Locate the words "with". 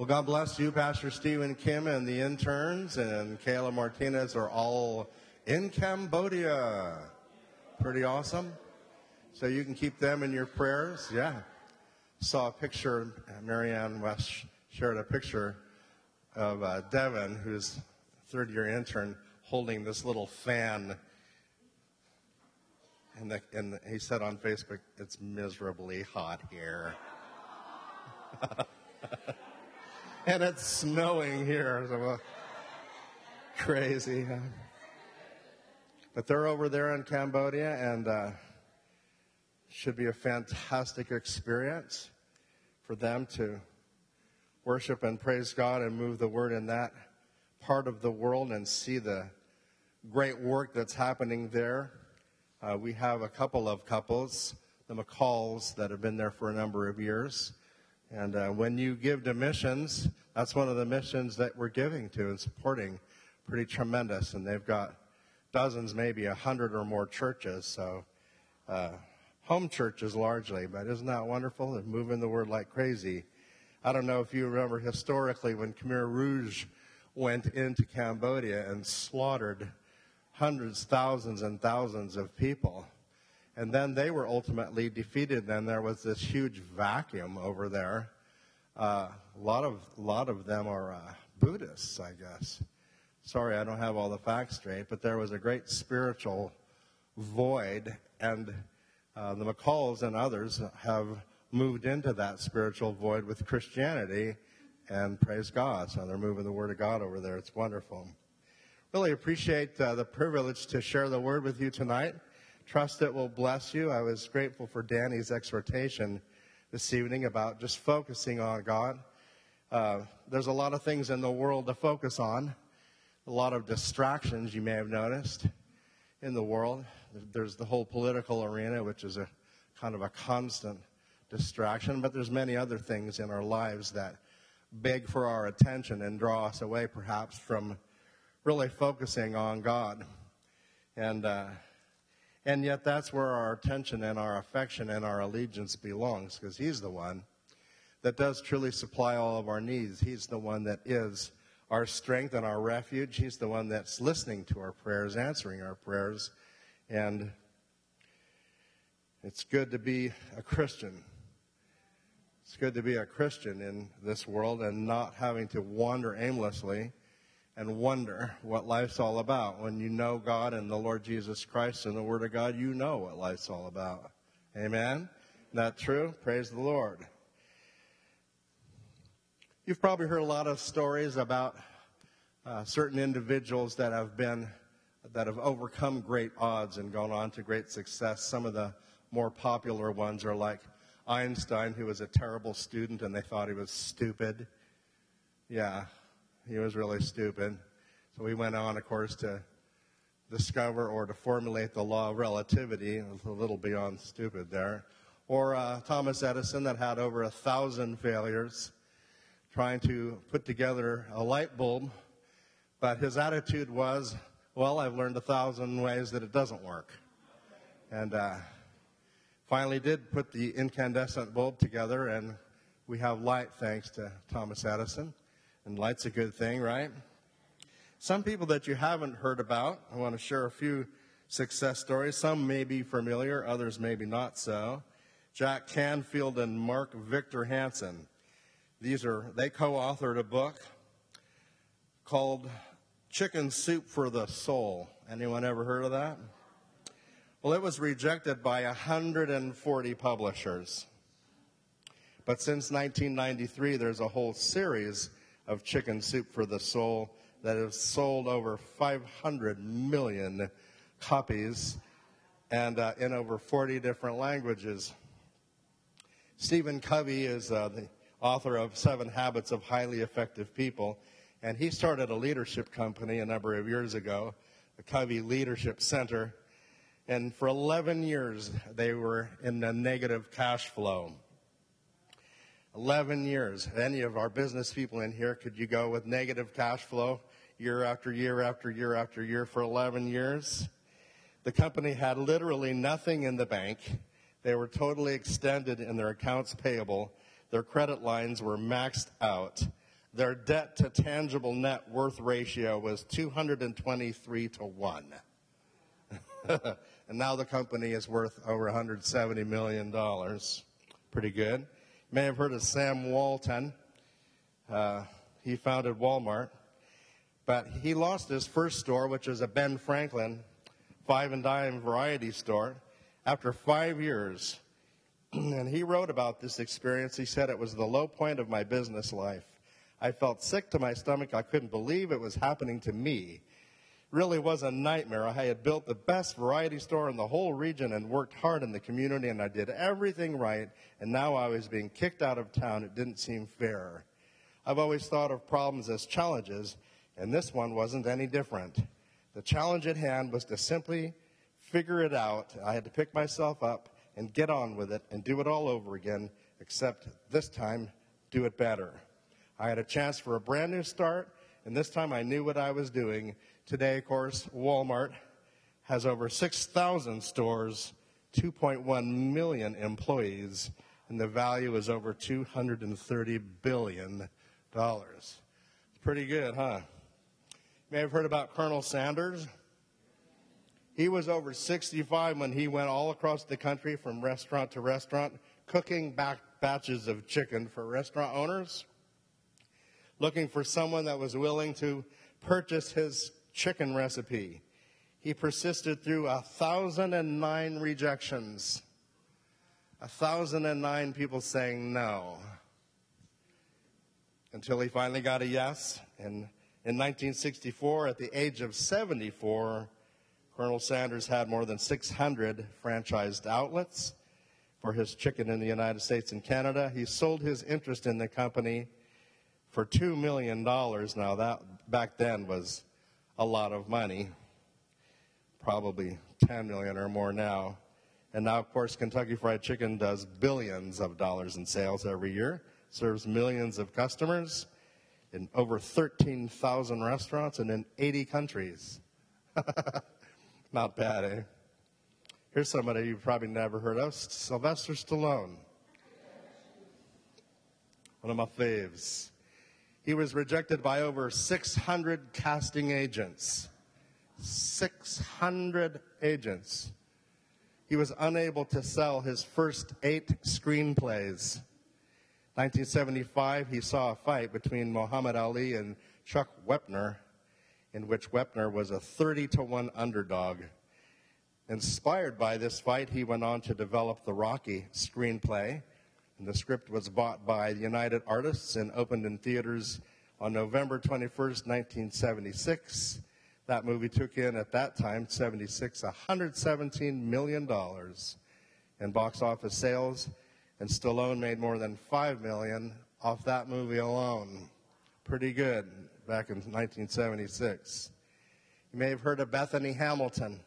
103.24-103.44, 111.44-111.60, 285.88-286.06, 354.74-354.90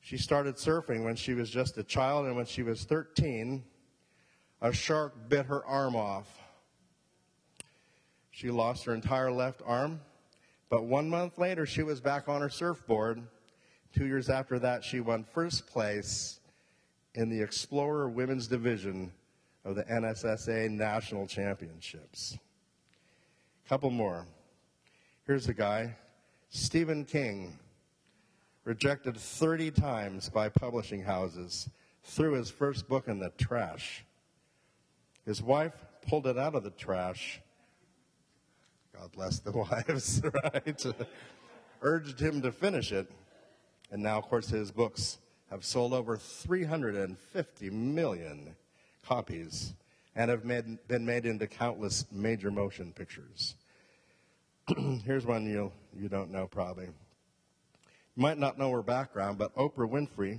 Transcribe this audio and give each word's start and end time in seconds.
She 0.00 0.18
started 0.18 0.56
surfing 0.56 1.04
when 1.04 1.14
she 1.14 1.34
was 1.34 1.50
just 1.50 1.78
a 1.78 1.84
child, 1.84 2.26
and 2.26 2.34
when 2.34 2.46
she 2.46 2.64
was 2.64 2.82
13, 2.82 3.62
a 4.60 4.72
shark 4.72 5.14
bit 5.28 5.46
her 5.46 5.64
arm 5.64 5.96
off. 5.96 6.26
She 8.30 8.50
lost 8.50 8.84
her 8.84 8.94
entire 8.94 9.30
left 9.30 9.62
arm, 9.64 10.00
but 10.68 10.84
one 10.84 11.08
month 11.08 11.38
later, 11.38 11.66
she 11.66 11.82
was 11.82 12.00
back 12.00 12.28
on 12.28 12.40
her 12.40 12.48
surfboard. 12.48 13.22
Two 13.94 14.06
years 14.06 14.30
after 14.30 14.58
that, 14.60 14.84
she 14.84 15.00
won 15.00 15.24
first 15.24 15.66
place 15.66 16.40
in 17.14 17.28
the 17.28 17.40
Explorer 17.40 18.08
Women's 18.08 18.46
Division 18.46 19.12
of 19.64 19.74
the 19.74 19.84
NSSA 19.84 20.70
National 20.70 21.26
Championships. 21.26 22.38
Couple 23.68 23.90
more. 23.90 24.26
Here's 25.26 25.48
a 25.48 25.54
guy, 25.54 25.96
Stephen 26.48 27.04
King, 27.04 27.58
rejected 28.64 29.16
30 29.16 29.70
times 29.72 30.28
by 30.28 30.48
publishing 30.48 31.02
houses, 31.02 31.68
threw 32.02 32.34
his 32.34 32.50
first 32.50 32.88
book 32.88 33.08
in 33.08 33.18
the 33.18 33.30
trash. 33.38 34.04
His 35.24 35.42
wife 35.42 35.74
pulled 36.06 36.26
it 36.26 36.38
out 36.38 36.54
of 36.54 36.62
the 36.62 36.70
trash. 36.70 37.40
God 38.94 39.12
bless 39.12 39.38
the 39.38 39.52
wives, 39.52 40.22
right? 40.44 40.86
Urged 41.82 42.20
him 42.20 42.42
to 42.42 42.52
finish 42.52 42.92
it. 42.92 43.10
And 43.90 44.02
now, 44.02 44.18
of 44.18 44.24
course, 44.24 44.48
his 44.48 44.70
books 44.70 45.18
have 45.50 45.64
sold 45.64 45.92
over 45.92 46.16
350 46.16 47.70
million 47.70 48.54
copies 49.04 49.74
and 50.14 50.30
have 50.30 50.44
made, 50.44 50.86
been 50.86 51.04
made 51.04 51.26
into 51.26 51.46
countless 51.46 52.06
major 52.12 52.50
motion 52.50 52.92
pictures. 52.92 53.54
Here's 55.04 55.26
one 55.26 55.46
you 55.46 55.72
you 55.96 56.08
don't 56.08 56.30
know 56.30 56.46
probably. 56.46 56.86
You 56.86 58.22
might 58.22 58.38
not 58.38 58.58
know 58.58 58.70
her 58.70 58.82
background, 58.82 59.38
but 59.38 59.54
Oprah 59.56 59.88
Winfrey 59.88 60.38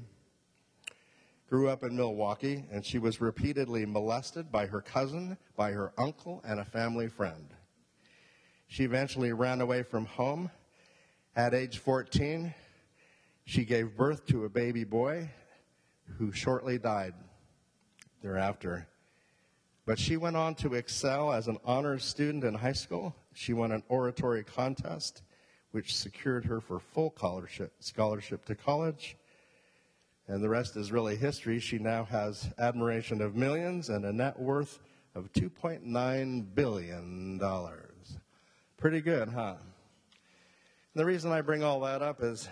grew 1.52 1.68
up 1.68 1.84
in 1.84 1.94
Milwaukee, 1.94 2.64
and 2.72 2.86
she 2.86 2.98
was 2.98 3.20
repeatedly 3.20 3.86
molested 3.86 4.50
by 4.50 4.66
her 4.66 4.80
cousin, 4.80 5.38
by 5.58 5.74
her 5.74 5.92
uncle, 5.98 6.42
and 6.46 6.62
a 6.62 6.66
family 6.66 7.10
friend. 7.10 7.50
She 8.70 8.86
eventually 8.86 9.34
ran 9.34 9.60
away 9.60 9.84
from 9.84 10.06
home. 10.06 10.50
At 11.36 11.54
age 11.54 11.80
14, 11.80 12.54
she 13.44 13.66
gave 13.66 13.98
birth 13.98 14.26
to 14.28 14.46
a 14.46 14.50
baby 14.50 14.86
boy 14.86 15.30
who 16.18 16.32
shortly 16.32 16.78
died 16.78 17.16
thereafter. 18.24 18.88
But 19.86 20.00
she 20.00 20.16
went 20.16 20.38
on 20.38 20.56
to 20.56 20.76
excel 20.76 21.34
as 21.34 21.50
an 21.50 21.58
honors 21.66 22.06
student 22.06 22.46
in 22.46 22.54
high 22.54 22.72
school. 22.72 23.14
She 23.34 23.52
won 23.52 23.74
an 23.74 23.84
oratory 23.90 24.46
contest, 24.46 25.22
which 25.72 25.98
secured 25.98 26.46
her 26.46 26.62
for 26.62 26.80
full 26.80 27.14
scholarship, 27.82 28.46
to 28.46 28.56
college 28.56 29.18
and 30.28 30.44
the 30.44 30.50
rest 30.50 30.78
is 30.78 30.92
really 30.92 31.16
history. 31.16 31.60
She 31.60 31.80
now 31.80 32.04
has 32.06 32.50
admiration 32.58 33.22
of 33.22 33.36
millions 33.36 33.90
and 33.90 34.06
a 34.06 34.14
net 34.14 34.40
worth 34.40 34.80
of 35.16 35.32
$2.9 35.34 36.46
billion. 36.56 37.40
Pretty 38.78 39.02
good, 39.02 39.30
huh? 39.30 39.56
The 40.96 41.06
reason 41.06 41.32
I 41.32 41.42
bring 41.42 41.64
all 41.64 41.80
that 41.82 42.02
up 42.02 42.22
is 42.22 42.50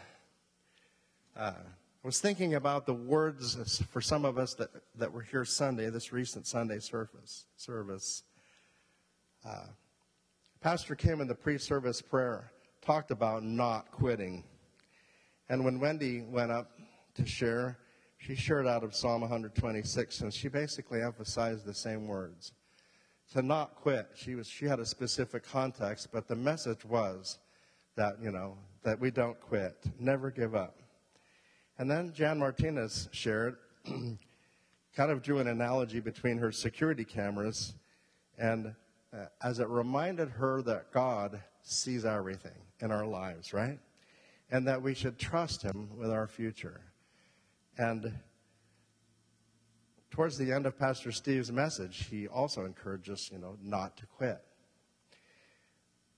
uh, 1.35 1.53
I 2.03 2.07
was 2.07 2.19
thinking 2.19 2.55
about 2.55 2.85
the 2.85 2.93
words 2.93 3.81
for 3.91 3.99
some 3.99 4.23
of 4.23 4.37
us 4.37 4.53
that, 4.55 4.69
that 4.95 5.11
were 5.11 5.21
here 5.21 5.43
Sunday, 5.43 5.89
this 5.89 6.13
recent 6.13 6.47
Sunday 6.47 6.79
service. 6.79 7.45
service. 7.57 8.23
Uh, 9.45 9.67
Pastor 10.61 10.95
Kim 10.95 11.19
in 11.19 11.27
the 11.27 11.35
pre 11.35 11.57
service 11.57 12.01
prayer 12.01 12.51
talked 12.81 13.11
about 13.11 13.43
not 13.43 13.91
quitting. 13.91 14.43
And 15.49 15.65
when 15.65 15.79
Wendy 15.79 16.21
went 16.21 16.51
up 16.51 16.78
to 17.15 17.25
share, 17.25 17.77
she 18.17 18.35
shared 18.35 18.67
out 18.67 18.83
of 18.83 18.95
Psalm 18.95 19.21
126, 19.21 20.21
and 20.21 20.33
she 20.33 20.47
basically 20.47 21.01
emphasized 21.01 21.65
the 21.65 21.73
same 21.73 22.07
words. 22.07 22.53
To 23.33 23.41
not 23.41 23.75
quit. 23.75 24.09
She, 24.15 24.35
was, 24.35 24.47
she 24.47 24.65
had 24.65 24.79
a 24.79 24.85
specific 24.85 25.43
context, 25.43 26.09
but 26.11 26.27
the 26.27 26.35
message 26.35 26.83
was 26.83 27.39
that, 27.95 28.15
you 28.21 28.31
know, 28.31 28.57
that 28.83 28.99
we 28.99 29.11
don't 29.11 29.39
quit, 29.39 29.83
never 29.99 30.31
give 30.31 30.55
up. 30.55 30.79
And 31.77 31.89
then 31.89 32.11
Jan 32.13 32.39
Martinez 32.39 33.07
shared, 33.11 33.57
kind 33.85 35.11
of 35.11 35.21
drew 35.21 35.39
an 35.39 35.47
analogy 35.47 35.99
between 35.99 36.37
her 36.37 36.51
security 36.51 37.05
cameras 37.05 37.73
and 38.37 38.73
uh, 39.13 39.25
as 39.43 39.59
it 39.59 39.67
reminded 39.67 40.29
her 40.29 40.61
that 40.63 40.91
God 40.91 41.41
sees 41.61 42.05
everything 42.05 42.51
in 42.79 42.91
our 42.91 43.05
lives, 43.05 43.53
right? 43.53 43.79
And 44.51 44.67
that 44.67 44.81
we 44.81 44.93
should 44.93 45.17
trust 45.17 45.61
Him 45.61 45.89
with 45.97 46.11
our 46.11 46.27
future. 46.27 46.81
And 47.79 48.11
towards 50.11 50.37
the 50.37 50.51
end 50.51 50.65
of 50.65 50.77
Pastor 50.77 51.13
Steve's 51.13 51.49
message, 51.49 52.09
he 52.11 52.27
also 52.27 52.65
encouraged 52.65 53.09
us, 53.09 53.31
you 53.31 53.37
know, 53.37 53.55
not 53.63 53.95
to 53.97 54.05
quit. 54.05 54.41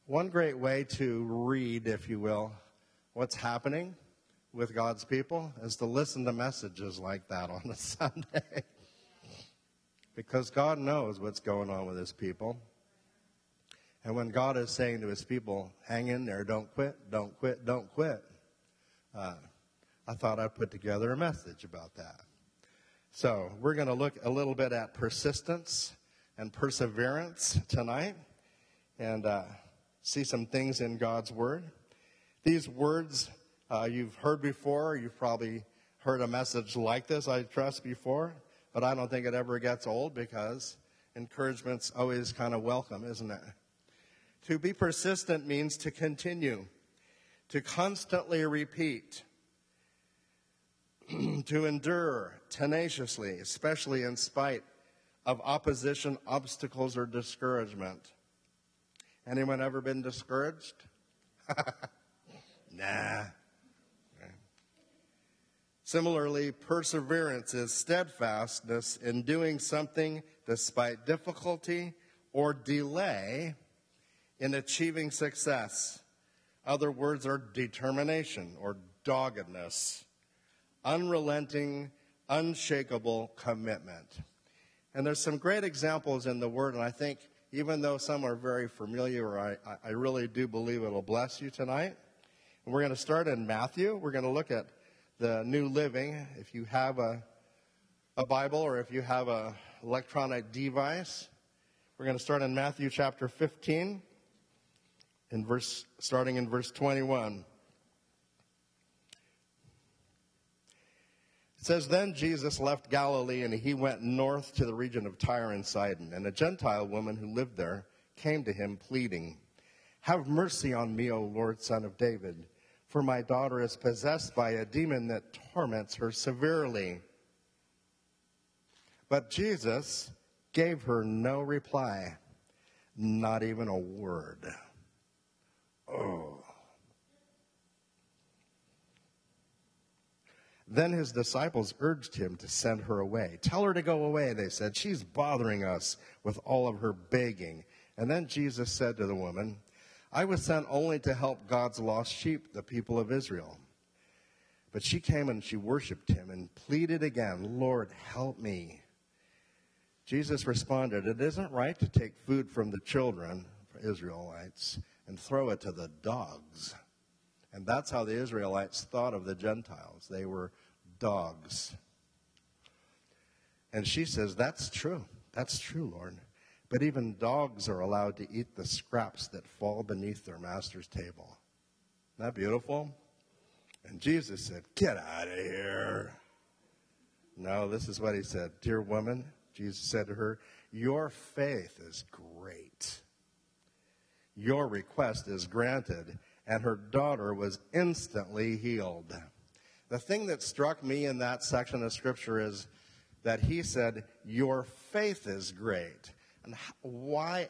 One 0.08 0.30
great 0.30 0.58
way 0.58 0.86
to 0.96 1.24
read, 1.24 1.86
if 1.86 2.10
you 2.10 2.20
will, 2.20 2.52
what's 3.14 3.36
happening 3.36 3.96
with 4.54 4.74
God's 4.74 5.06
people 5.06 5.54
is 5.62 5.76
to 5.76 5.86
listen 5.86 6.26
to 6.26 6.34
messages 6.34 6.98
like 6.98 7.28
that 7.28 7.52
on 7.52 7.62
a 7.70 7.76
Sunday. 7.76 8.64
because 10.16 10.50
God 10.50 10.80
knows 10.80 11.20
what's 11.20 11.40
going 11.40 11.70
on 11.70 11.86
with 11.86 12.00
his 12.00 12.12
people. 12.12 12.58
And 14.04 14.16
when 14.16 14.30
God 14.30 14.58
is 14.58 14.72
saying 14.72 15.02
to 15.02 15.08
his 15.10 15.24
people, 15.24 15.72
hang 15.88 16.08
in 16.08 16.26
there, 16.26 16.44
don't 16.44 16.74
quit, 16.74 16.96
don't 17.12 17.38
quit, 17.38 17.68
don't 17.68 17.88
quit, 17.94 18.24
uh, 19.16 19.36
I 20.12 20.14
thought 20.14 20.40
I'd 20.40 20.56
put 20.56 20.72
together 20.72 21.14
a 21.14 21.16
message 21.16 21.64
about 21.64 21.96
that. 21.96 22.20
So 23.12 23.50
we're 23.62 23.76
going 23.76 23.88
to 23.88 23.94
look 23.94 24.20
a 24.26 24.30
little 24.30 24.54
bit 24.54 24.74
at 24.74 24.94
persistence 24.94 25.96
and 26.38 26.52
perseverance 26.52 27.58
tonight 27.70 28.16
and 29.00 29.26
uh, 29.26 29.44
see 30.02 30.26
some 30.26 30.46
things 30.46 30.82
in 30.82 30.98
God's 30.98 31.32
Word. 31.32 31.64
These 32.44 32.68
words 32.68 33.30
uh, 33.70 33.88
you've 33.90 34.14
heard 34.16 34.42
before. 34.42 34.98
You've 34.98 35.18
probably 35.18 35.64
heard 36.00 36.20
a 36.20 36.28
message 36.28 36.76
like 36.76 37.08
this, 37.08 37.30
I 37.30 37.44
trust, 37.44 37.82
before, 37.82 38.34
but 38.74 38.84
I 38.84 38.94
don't 38.94 39.10
think 39.10 39.26
it 39.26 39.34
ever 39.34 39.60
gets 39.60 39.88
old 39.88 40.14
because 40.14 40.76
encouragement's 41.16 41.90
always 41.96 42.34
kind 42.34 42.54
of 42.54 42.64
welcome, 42.64 43.06
isn't 43.10 43.32
it? 43.32 43.40
To 44.48 44.60
be 44.60 44.74
persistent 44.74 45.48
means 45.48 45.78
to 45.78 45.90
continue, 45.90 46.66
to 47.48 47.62
constantly 47.62 48.46
repeat, 48.46 49.24
to 51.46 51.66
endure 51.66 52.34
tenaciously, 52.50 53.40
especially 53.40 54.04
in 54.04 54.16
spite 54.16 54.64
of 55.26 55.42
opposition, 55.44 56.18
obstacles, 56.26 56.98
or 56.98 57.06
discouragement. 57.06 58.12
Anyone 59.28 59.62
ever 59.62 59.82
been 59.82 60.02
discouraged? 60.02 60.76
nah. 62.74 63.26
Similarly, 65.92 66.54
perseverance 66.54 67.54
is 67.54 67.74
steadfastness 67.74 68.96
in 68.96 69.24
doing 69.24 69.60
something 69.60 70.24
despite 70.48 71.06
difficulty 71.06 71.94
or 72.32 72.54
delay 72.54 73.56
in 74.40 74.54
achieving 74.54 75.12
success. 75.12 76.00
Other 76.66 76.92
words 76.92 77.26
are 77.26 77.38
determination 77.38 78.56
or 78.62 78.78
doggedness, 79.04 80.06
unrelenting, 80.84 81.92
unshakable 82.30 83.32
commitment. 83.36 84.22
And 84.94 85.06
there's 85.06 85.20
some 85.20 85.38
great 85.38 85.64
examples 85.64 86.26
in 86.28 86.40
the 86.40 86.50
Word, 86.50 86.74
and 86.74 86.84
I 86.84 86.92
think 86.92 87.20
even 87.52 87.82
though 87.82 87.98
some 87.98 88.24
are 88.24 88.36
very 88.36 88.68
familiar, 88.68 89.38
I, 89.38 89.58
I 89.84 89.90
really 89.90 90.28
do 90.28 90.48
believe 90.48 90.84
it'll 90.84 91.02
bless 91.02 91.42
you 91.42 91.50
tonight. 91.50 91.96
And 92.66 92.74
we're 92.74 92.82
going 92.82 92.94
to 92.94 93.00
start 93.00 93.28
in 93.28 93.46
Matthew. 93.46 93.98
We're 93.98 94.12
going 94.12 94.24
to 94.24 94.30
look 94.30 94.52
at 94.52 94.68
the 95.20 95.44
New 95.44 95.68
Living. 95.68 96.26
If 96.38 96.54
you 96.54 96.66
have 96.66 97.00
a, 97.00 97.22
a 98.18 98.26
Bible 98.26 98.60
or 98.60 98.80
if 98.80 98.92
you 98.92 99.02
have 99.02 99.28
an 99.28 99.54
electronic 99.84 100.52
device, 100.52 101.28
we're 101.98 102.06
going 102.06 102.18
to 102.18 102.24
start 102.24 102.42
in 102.42 102.56
Matthew 102.56 102.90
chapter 102.90 103.28
15, 103.28 104.02
in 105.32 105.46
verse, 105.46 105.86
starting 106.00 106.38
in 106.38 106.50
verse 106.50 106.72
21. 106.72 107.46
It 111.62 111.66
says, 111.66 111.88
Then 111.88 112.14
Jesus 112.14 112.60
left 112.60 112.90
Galilee 112.90 113.44
and 113.44 113.54
he 113.54 113.74
went 113.74 114.02
north 114.02 114.54
to 114.56 114.66
the 114.66 114.74
region 114.74 115.06
of 115.06 115.18
Tyre 115.18 115.52
and 115.52 115.66
Sidon. 115.66 116.12
And 116.14 116.28
a 116.28 116.32
Gentile 116.32 116.88
woman 116.88 117.16
who 117.16 117.28
lived 117.28 117.56
there 117.56 117.86
came 118.18 118.44
to 118.44 118.52
him, 118.52 118.78
pleading, 118.78 119.38
Have 120.02 120.28
mercy 120.28 120.74
on 120.74 120.96
me, 120.96 121.12
O 121.12 121.22
Lord, 121.24 121.62
son 121.62 121.86
of 121.86 121.98
David 121.98 122.44
for 122.92 123.02
my 123.02 123.22
daughter 123.22 123.62
is 123.62 123.78
possessed 123.78 124.36
by 124.36 124.52
a 124.52 124.66
demon 124.66 125.08
that 125.08 125.24
torments 125.54 125.96
her 125.96 126.12
severely. 126.12 127.00
But 129.08 129.32
Jesus 129.32 130.12
gave 130.52 130.82
her 130.84 131.02
no 131.02 131.40
reply, 131.40 132.18
not 132.98 133.44
even 133.44 133.70
a 133.70 133.78
word. 133.78 134.54
Oh. 135.88 136.41
Then 140.74 140.94
his 140.94 141.12
disciples 141.12 141.74
urged 141.82 142.16
him 142.16 142.38
to 142.38 142.48
send 142.48 142.82
her 142.84 143.02
away. 143.02 143.40
Tell 143.42 143.62
her 143.64 143.74
to 143.74 143.82
go 143.82 144.06
away, 144.06 144.32
they 144.32 144.48
said. 144.48 144.78
She's 144.78 145.04
bothering 145.04 145.66
us 145.66 145.98
with 146.24 146.40
all 146.46 146.66
of 146.66 146.80
her 146.80 146.94
begging. 146.94 147.66
And 147.98 148.10
then 148.10 148.26
Jesus 148.26 148.72
said 148.72 148.96
to 148.96 149.06
the 149.06 149.14
woman, 149.14 149.58
I 150.14 150.24
was 150.24 150.42
sent 150.42 150.66
only 150.70 150.98
to 151.00 151.14
help 151.14 151.46
God's 151.46 151.82
lost 151.82 152.14
sheep, 152.14 152.54
the 152.54 152.64
people 152.64 152.98
of 152.98 153.12
Israel. 153.12 153.60
But 154.72 154.82
she 154.82 155.02
came 155.02 155.28
and 155.28 155.44
she 155.44 155.58
worshiped 155.58 156.10
him 156.10 156.30
and 156.30 156.54
pleaded 156.56 157.04
again, 157.04 157.60
Lord, 157.60 157.92
help 158.06 158.40
me. 158.40 158.80
Jesus 160.06 160.48
responded, 160.48 161.06
It 161.06 161.20
isn't 161.20 161.52
right 161.52 161.78
to 161.80 161.90
take 161.90 162.16
food 162.26 162.50
from 162.50 162.72
the 162.72 162.80
children, 162.80 163.46
Israelites, 163.86 164.80
and 165.06 165.20
throw 165.20 165.50
it 165.50 165.60
to 165.62 165.74
the 165.74 165.90
dogs. 166.02 166.76
And 167.54 167.66
that's 167.66 167.92
how 167.92 168.06
the 168.06 168.16
Israelites 168.16 168.86
thought 168.90 169.14
of 169.14 169.26
the 169.26 169.36
Gentiles. 169.36 170.08
They 170.10 170.26
were 170.26 170.54
dogs. 171.02 171.76
And 173.74 173.86
she 173.86 174.06
says, 174.06 174.36
That's 174.36 174.70
true. 174.70 175.04
That's 175.34 175.60
true, 175.60 175.92
Lord. 175.94 176.18
But 176.70 176.84
even 176.84 177.18
dogs 177.18 177.68
are 177.68 177.82
allowed 177.82 178.16
to 178.18 178.28
eat 178.32 178.56
the 178.56 178.66
scraps 178.66 179.28
that 179.30 179.46
fall 179.46 179.84
beneath 179.84 180.24
their 180.24 180.40
master's 180.40 180.88
table. 180.88 181.38
Isn't 182.16 182.26
that 182.26 182.36
beautiful? 182.36 182.90
And 183.90 184.00
Jesus 184.00 184.42
said, 184.42 184.64
Get 184.76 184.98
out 184.98 185.28
of 185.28 185.38
here. 185.38 186.14
No, 187.36 187.68
this 187.68 187.90
is 187.90 188.00
what 188.00 188.16
he 188.16 188.24
said. 188.24 188.52
Dear 188.62 188.82
woman, 188.82 189.26
Jesus 189.54 189.82
said 189.82 190.08
to 190.08 190.14
her, 190.14 190.40
Your 190.72 191.10
faith 191.10 191.80
is 191.82 192.06
great. 192.12 193.02
Your 194.36 194.68
request 194.68 195.28
is 195.28 195.48
granted. 195.48 196.20
And 196.48 196.64
her 196.64 196.76
daughter 196.76 197.34
was 197.34 197.60
instantly 197.74 198.58
healed. 198.58 199.14
The 199.92 200.00
thing 200.00 200.26
that 200.28 200.42
struck 200.42 200.86
me 200.86 201.06
in 201.06 201.18
that 201.18 201.44
section 201.44 201.84
of 201.84 201.92
scripture 201.92 202.40
is 202.40 202.68
that 203.24 203.42
he 203.42 203.62
said, 203.62 204.06
Your 204.24 204.64
faith 204.64 205.28
is 205.28 205.52
great. 205.52 206.14
And 206.46 206.56
why, 206.82 207.50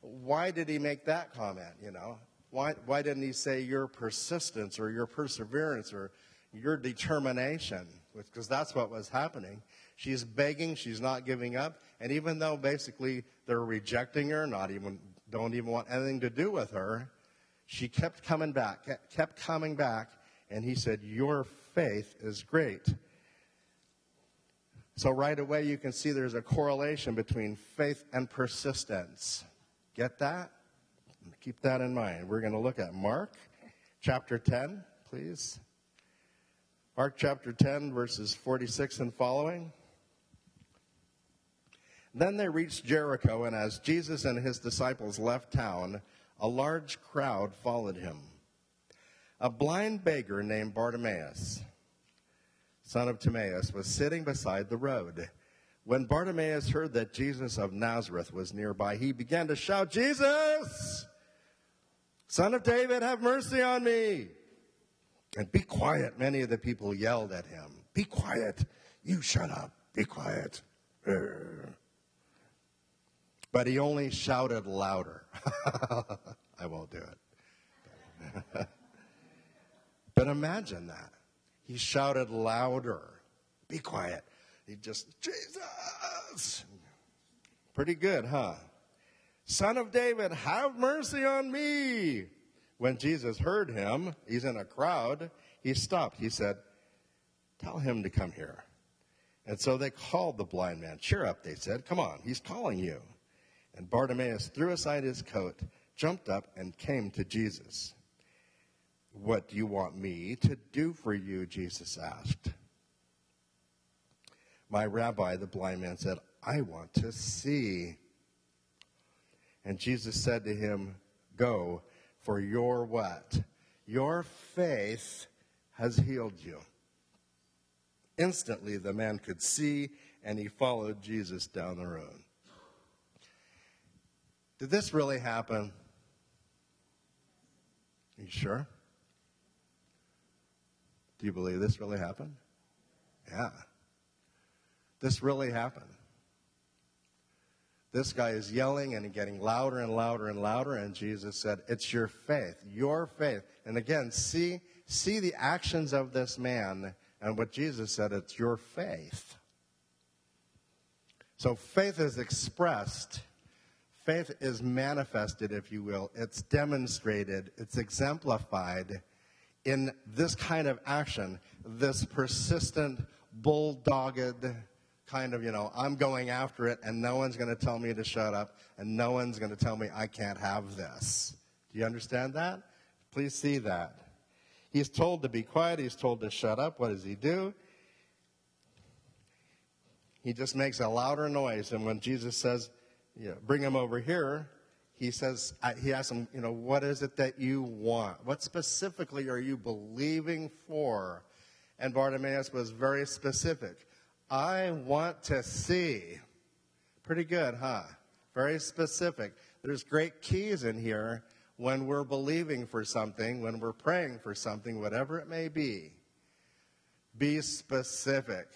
why 0.00 0.50
did 0.50 0.66
he 0.66 0.78
make 0.78 1.04
that 1.04 1.34
comment, 1.34 1.74
you 1.82 1.90
know? 1.90 2.18
Why, 2.48 2.72
why 2.86 3.02
didn't 3.02 3.22
he 3.22 3.32
say 3.32 3.60
your 3.60 3.86
persistence 3.86 4.80
or 4.80 4.90
your 4.90 5.04
perseverance 5.04 5.92
or 5.92 6.10
your 6.54 6.78
determination? 6.78 7.86
Because 8.16 8.48
that's 8.48 8.74
what 8.74 8.90
was 8.90 9.10
happening. 9.10 9.62
She's 9.96 10.24
begging, 10.24 10.76
she's 10.76 11.02
not 11.02 11.26
giving 11.26 11.56
up. 11.56 11.82
And 12.00 12.10
even 12.10 12.38
though 12.38 12.56
basically 12.56 13.24
they're 13.46 13.62
rejecting 13.62 14.30
her, 14.30 14.46
not 14.46 14.70
even, 14.70 14.98
don't 15.28 15.52
even 15.54 15.70
want 15.70 15.88
anything 15.90 16.20
to 16.20 16.30
do 16.30 16.50
with 16.50 16.70
her, 16.70 17.10
she 17.66 17.88
kept 17.88 18.24
coming 18.24 18.52
back, 18.52 18.88
kept 19.14 19.36
coming 19.36 19.76
back. 19.76 20.12
And 20.48 20.64
he 20.64 20.74
said, 20.74 21.00
Your 21.02 21.46
faith 21.74 22.14
is 22.22 22.42
great. 22.42 22.82
So, 24.96 25.10
right 25.10 25.38
away, 25.38 25.64
you 25.64 25.76
can 25.76 25.92
see 25.92 26.12
there's 26.12 26.34
a 26.34 26.42
correlation 26.42 27.14
between 27.14 27.56
faith 27.56 28.04
and 28.12 28.30
persistence. 28.30 29.44
Get 29.96 30.18
that? 30.20 30.50
Keep 31.40 31.60
that 31.62 31.80
in 31.80 31.92
mind. 31.92 32.28
We're 32.28 32.40
going 32.40 32.52
to 32.52 32.58
look 32.58 32.78
at 32.78 32.94
Mark 32.94 33.32
chapter 34.00 34.38
10, 34.38 34.84
please. 35.10 35.58
Mark 36.96 37.14
chapter 37.16 37.52
10, 37.52 37.92
verses 37.92 38.34
46 38.34 39.00
and 39.00 39.14
following. 39.14 39.72
Then 42.14 42.36
they 42.36 42.48
reached 42.48 42.84
Jericho, 42.84 43.44
and 43.44 43.56
as 43.56 43.80
Jesus 43.80 44.24
and 44.24 44.38
his 44.38 44.60
disciples 44.60 45.18
left 45.18 45.52
town, 45.52 46.00
a 46.38 46.46
large 46.46 47.00
crowd 47.00 47.52
followed 47.52 47.96
him. 47.96 48.20
A 49.44 49.50
blind 49.50 50.02
beggar 50.02 50.42
named 50.42 50.72
Bartimaeus, 50.72 51.60
son 52.82 53.08
of 53.10 53.18
Timaeus, 53.18 53.74
was 53.74 53.86
sitting 53.86 54.24
beside 54.24 54.70
the 54.70 54.78
road. 54.78 55.28
When 55.84 56.06
Bartimaeus 56.06 56.70
heard 56.70 56.94
that 56.94 57.12
Jesus 57.12 57.58
of 57.58 57.70
Nazareth 57.70 58.32
was 58.32 58.54
nearby, 58.54 58.96
he 58.96 59.12
began 59.12 59.46
to 59.48 59.54
shout, 59.54 59.90
Jesus, 59.90 61.04
son 62.26 62.54
of 62.54 62.62
David, 62.62 63.02
have 63.02 63.20
mercy 63.20 63.60
on 63.60 63.84
me. 63.84 64.28
And 65.36 65.52
be 65.52 65.60
quiet, 65.60 66.18
many 66.18 66.40
of 66.40 66.48
the 66.48 66.56
people 66.56 66.94
yelled 66.94 67.30
at 67.30 67.44
him. 67.44 67.84
Be 67.92 68.04
quiet. 68.04 68.64
You 69.02 69.20
shut 69.20 69.50
up. 69.50 69.72
Be 69.92 70.06
quiet. 70.06 70.62
But 73.52 73.68
he 73.68 73.78
only 73.78 74.10
shouted 74.10 74.66
louder. 74.66 75.26
I 76.58 76.66
won't 76.66 76.90
do 76.90 76.98
it. 76.98 78.68
but 80.14 80.28
imagine 80.28 80.86
that. 80.88 81.10
He 81.62 81.76
shouted 81.76 82.30
louder. 82.30 83.02
Be 83.68 83.78
quiet. 83.78 84.24
He 84.66 84.76
just, 84.76 85.08
Jesus! 85.20 86.64
Pretty 87.74 87.94
good, 87.94 88.24
huh? 88.24 88.54
Son 89.46 89.76
of 89.76 89.90
David, 89.90 90.32
have 90.32 90.76
mercy 90.76 91.24
on 91.24 91.50
me. 91.50 92.26
When 92.78 92.98
Jesus 92.98 93.38
heard 93.38 93.70
him, 93.70 94.14
he's 94.28 94.44
in 94.44 94.56
a 94.56 94.64
crowd, 94.64 95.30
he 95.62 95.74
stopped. 95.74 96.18
He 96.18 96.28
said, 96.28 96.56
Tell 97.58 97.78
him 97.78 98.02
to 98.02 98.10
come 98.10 98.32
here. 98.32 98.64
And 99.46 99.60
so 99.60 99.76
they 99.76 99.90
called 99.90 100.38
the 100.38 100.44
blind 100.44 100.80
man. 100.80 100.98
Cheer 100.98 101.24
up, 101.24 101.42
they 101.42 101.54
said. 101.54 101.84
Come 101.86 102.00
on, 102.00 102.20
he's 102.24 102.40
calling 102.40 102.78
you. 102.78 103.00
And 103.76 103.90
Bartimaeus 103.90 104.48
threw 104.48 104.70
aside 104.70 105.04
his 105.04 105.22
coat, 105.22 105.60
jumped 105.96 106.28
up, 106.28 106.48
and 106.56 106.76
came 106.76 107.10
to 107.12 107.24
Jesus. 107.24 107.94
What 109.14 109.48
do 109.48 109.56
you 109.56 109.66
want 109.66 109.96
me 109.96 110.36
to 110.42 110.56
do 110.72 110.92
for 110.92 111.14
you? 111.14 111.46
Jesus 111.46 111.96
asked. 111.96 112.50
My 114.68 114.86
rabbi, 114.86 115.36
the 115.36 115.46
blind 115.46 115.80
man, 115.80 115.96
said, 115.96 116.18
I 116.44 116.62
want 116.62 116.92
to 116.94 117.12
see. 117.12 117.96
And 119.64 119.78
Jesus 119.78 120.20
said 120.20 120.44
to 120.44 120.54
him, 120.54 120.96
Go, 121.36 121.82
for 122.22 122.40
your 122.40 122.84
what? 122.84 123.40
Your 123.86 124.24
faith 124.54 125.26
has 125.74 125.96
healed 125.96 126.34
you. 126.40 126.58
Instantly, 128.18 128.78
the 128.78 128.92
man 128.92 129.18
could 129.18 129.40
see, 129.40 129.90
and 130.24 130.38
he 130.38 130.48
followed 130.48 131.00
Jesus 131.00 131.46
down 131.46 131.76
the 131.76 131.86
road. 131.86 132.20
Did 134.58 134.70
this 134.70 134.92
really 134.92 135.18
happen? 135.18 135.72
Are 138.18 138.22
you 138.22 138.28
sure? 138.28 138.66
Do 141.24 141.28
you 141.28 141.32
believe 141.32 141.58
this 141.58 141.80
really 141.80 141.96
happened? 141.96 142.36
Yeah. 143.32 143.48
This 145.00 145.22
really 145.22 145.50
happened. 145.50 145.88
This 147.94 148.12
guy 148.12 148.32
is 148.32 148.52
yelling 148.52 148.94
and 148.94 149.10
getting 149.10 149.40
louder 149.40 149.78
and 149.78 149.96
louder 149.96 150.28
and 150.28 150.42
louder, 150.42 150.74
and 150.74 150.94
Jesus 150.94 151.40
said, 151.40 151.60
It's 151.66 151.94
your 151.94 152.08
faith, 152.08 152.56
your 152.70 153.06
faith. 153.06 153.40
And 153.64 153.78
again, 153.78 154.10
see, 154.10 154.60
see 154.84 155.18
the 155.18 155.32
actions 155.38 155.94
of 155.94 156.12
this 156.12 156.38
man 156.38 156.94
and 157.22 157.38
what 157.38 157.50
Jesus 157.50 157.90
said, 157.90 158.12
it's 158.12 158.38
your 158.38 158.58
faith. 158.58 159.36
So 161.38 161.54
faith 161.54 161.98
is 162.00 162.18
expressed 162.18 163.22
faith 164.04 164.30
is 164.40 164.62
manifested, 164.62 165.50
if 165.50 165.72
you 165.72 165.82
will. 165.82 166.10
It's 166.14 166.42
demonstrated, 166.42 167.50
it's 167.56 167.78
exemplified 167.78 169.00
in 169.64 169.92
this 170.06 170.34
kind 170.34 170.68
of 170.68 170.78
action, 170.86 171.40
this 171.64 172.04
persistent, 172.04 173.04
bulldogged 173.40 174.54
kind 175.06 175.34
of, 175.34 175.42
you 175.42 175.52
know, 175.52 175.70
I'm 175.76 175.96
going 175.96 176.30
after 176.30 176.66
it 176.66 176.78
and 176.82 177.00
no 177.00 177.16
one's 177.16 177.36
going 177.36 177.54
to 177.54 177.56
tell 177.56 177.78
me 177.78 177.92
to 177.94 178.04
shut 178.04 178.34
up 178.34 178.58
and 178.78 178.96
no 178.96 179.12
one's 179.12 179.38
going 179.38 179.54
to 179.54 179.56
tell 179.56 179.76
me 179.76 179.88
I 179.94 180.06
can't 180.06 180.38
have 180.38 180.76
this. 180.76 181.36
Do 181.72 181.78
you 181.78 181.84
understand 181.84 182.34
that? 182.34 182.60
Please 183.12 183.34
see 183.34 183.58
that. 183.58 183.96
He's 184.70 184.88
told 184.88 185.22
to 185.22 185.28
be 185.28 185.42
quiet, 185.42 185.78
he's 185.78 185.94
told 185.94 186.20
to 186.20 186.30
shut 186.30 186.58
up. 186.58 186.80
What 186.80 186.88
does 186.88 187.04
he 187.04 187.14
do? 187.14 187.54
He 190.22 190.32
just 190.32 190.56
makes 190.56 190.80
a 190.80 190.88
louder 190.88 191.28
noise. 191.28 191.72
And 191.72 191.84
when 191.84 192.00
Jesus 192.00 192.36
says, 192.36 192.70
know, 193.28 193.36
bring 193.46 193.62
him 193.62 193.76
over 193.76 194.00
here, 194.00 194.48
he 194.96 195.10
says, 195.10 195.54
he 195.82 195.92
asks 195.92 196.10
him, 196.10 196.28
you 196.32 196.40
know, 196.40 196.52
what 196.52 196.84
is 196.84 197.02
it 197.02 197.16
that 197.16 197.38
you 197.38 197.62
want? 197.62 198.24
What 198.24 198.42
specifically 198.42 199.28
are 199.28 199.38
you 199.38 199.56
believing 199.56 200.50
for? 200.68 201.24
And 201.78 201.92
Bartimaeus 201.92 202.52
was 202.52 202.70
very 202.70 203.06
specific. 203.06 203.88
I 204.30 204.70
want 204.70 205.22
to 205.24 205.42
see. 205.42 206.18
Pretty 207.02 207.24
good, 207.24 207.54
huh? 207.54 207.82
Very 208.34 208.58
specific. 208.58 209.34
There's 209.62 209.82
great 209.82 210.22
keys 210.22 210.64
in 210.64 210.78
here 210.78 211.24
when 211.56 211.86
we're 211.86 212.04
believing 212.04 212.66
for 212.66 212.84
something, 212.84 213.42
when 213.42 213.60
we're 213.60 213.72
praying 213.72 214.20
for 214.22 214.34
something, 214.34 214.80
whatever 214.80 215.18
it 215.18 215.28
may 215.28 215.48
be. 215.48 215.92
Be 217.18 217.40
specific. 217.40 218.48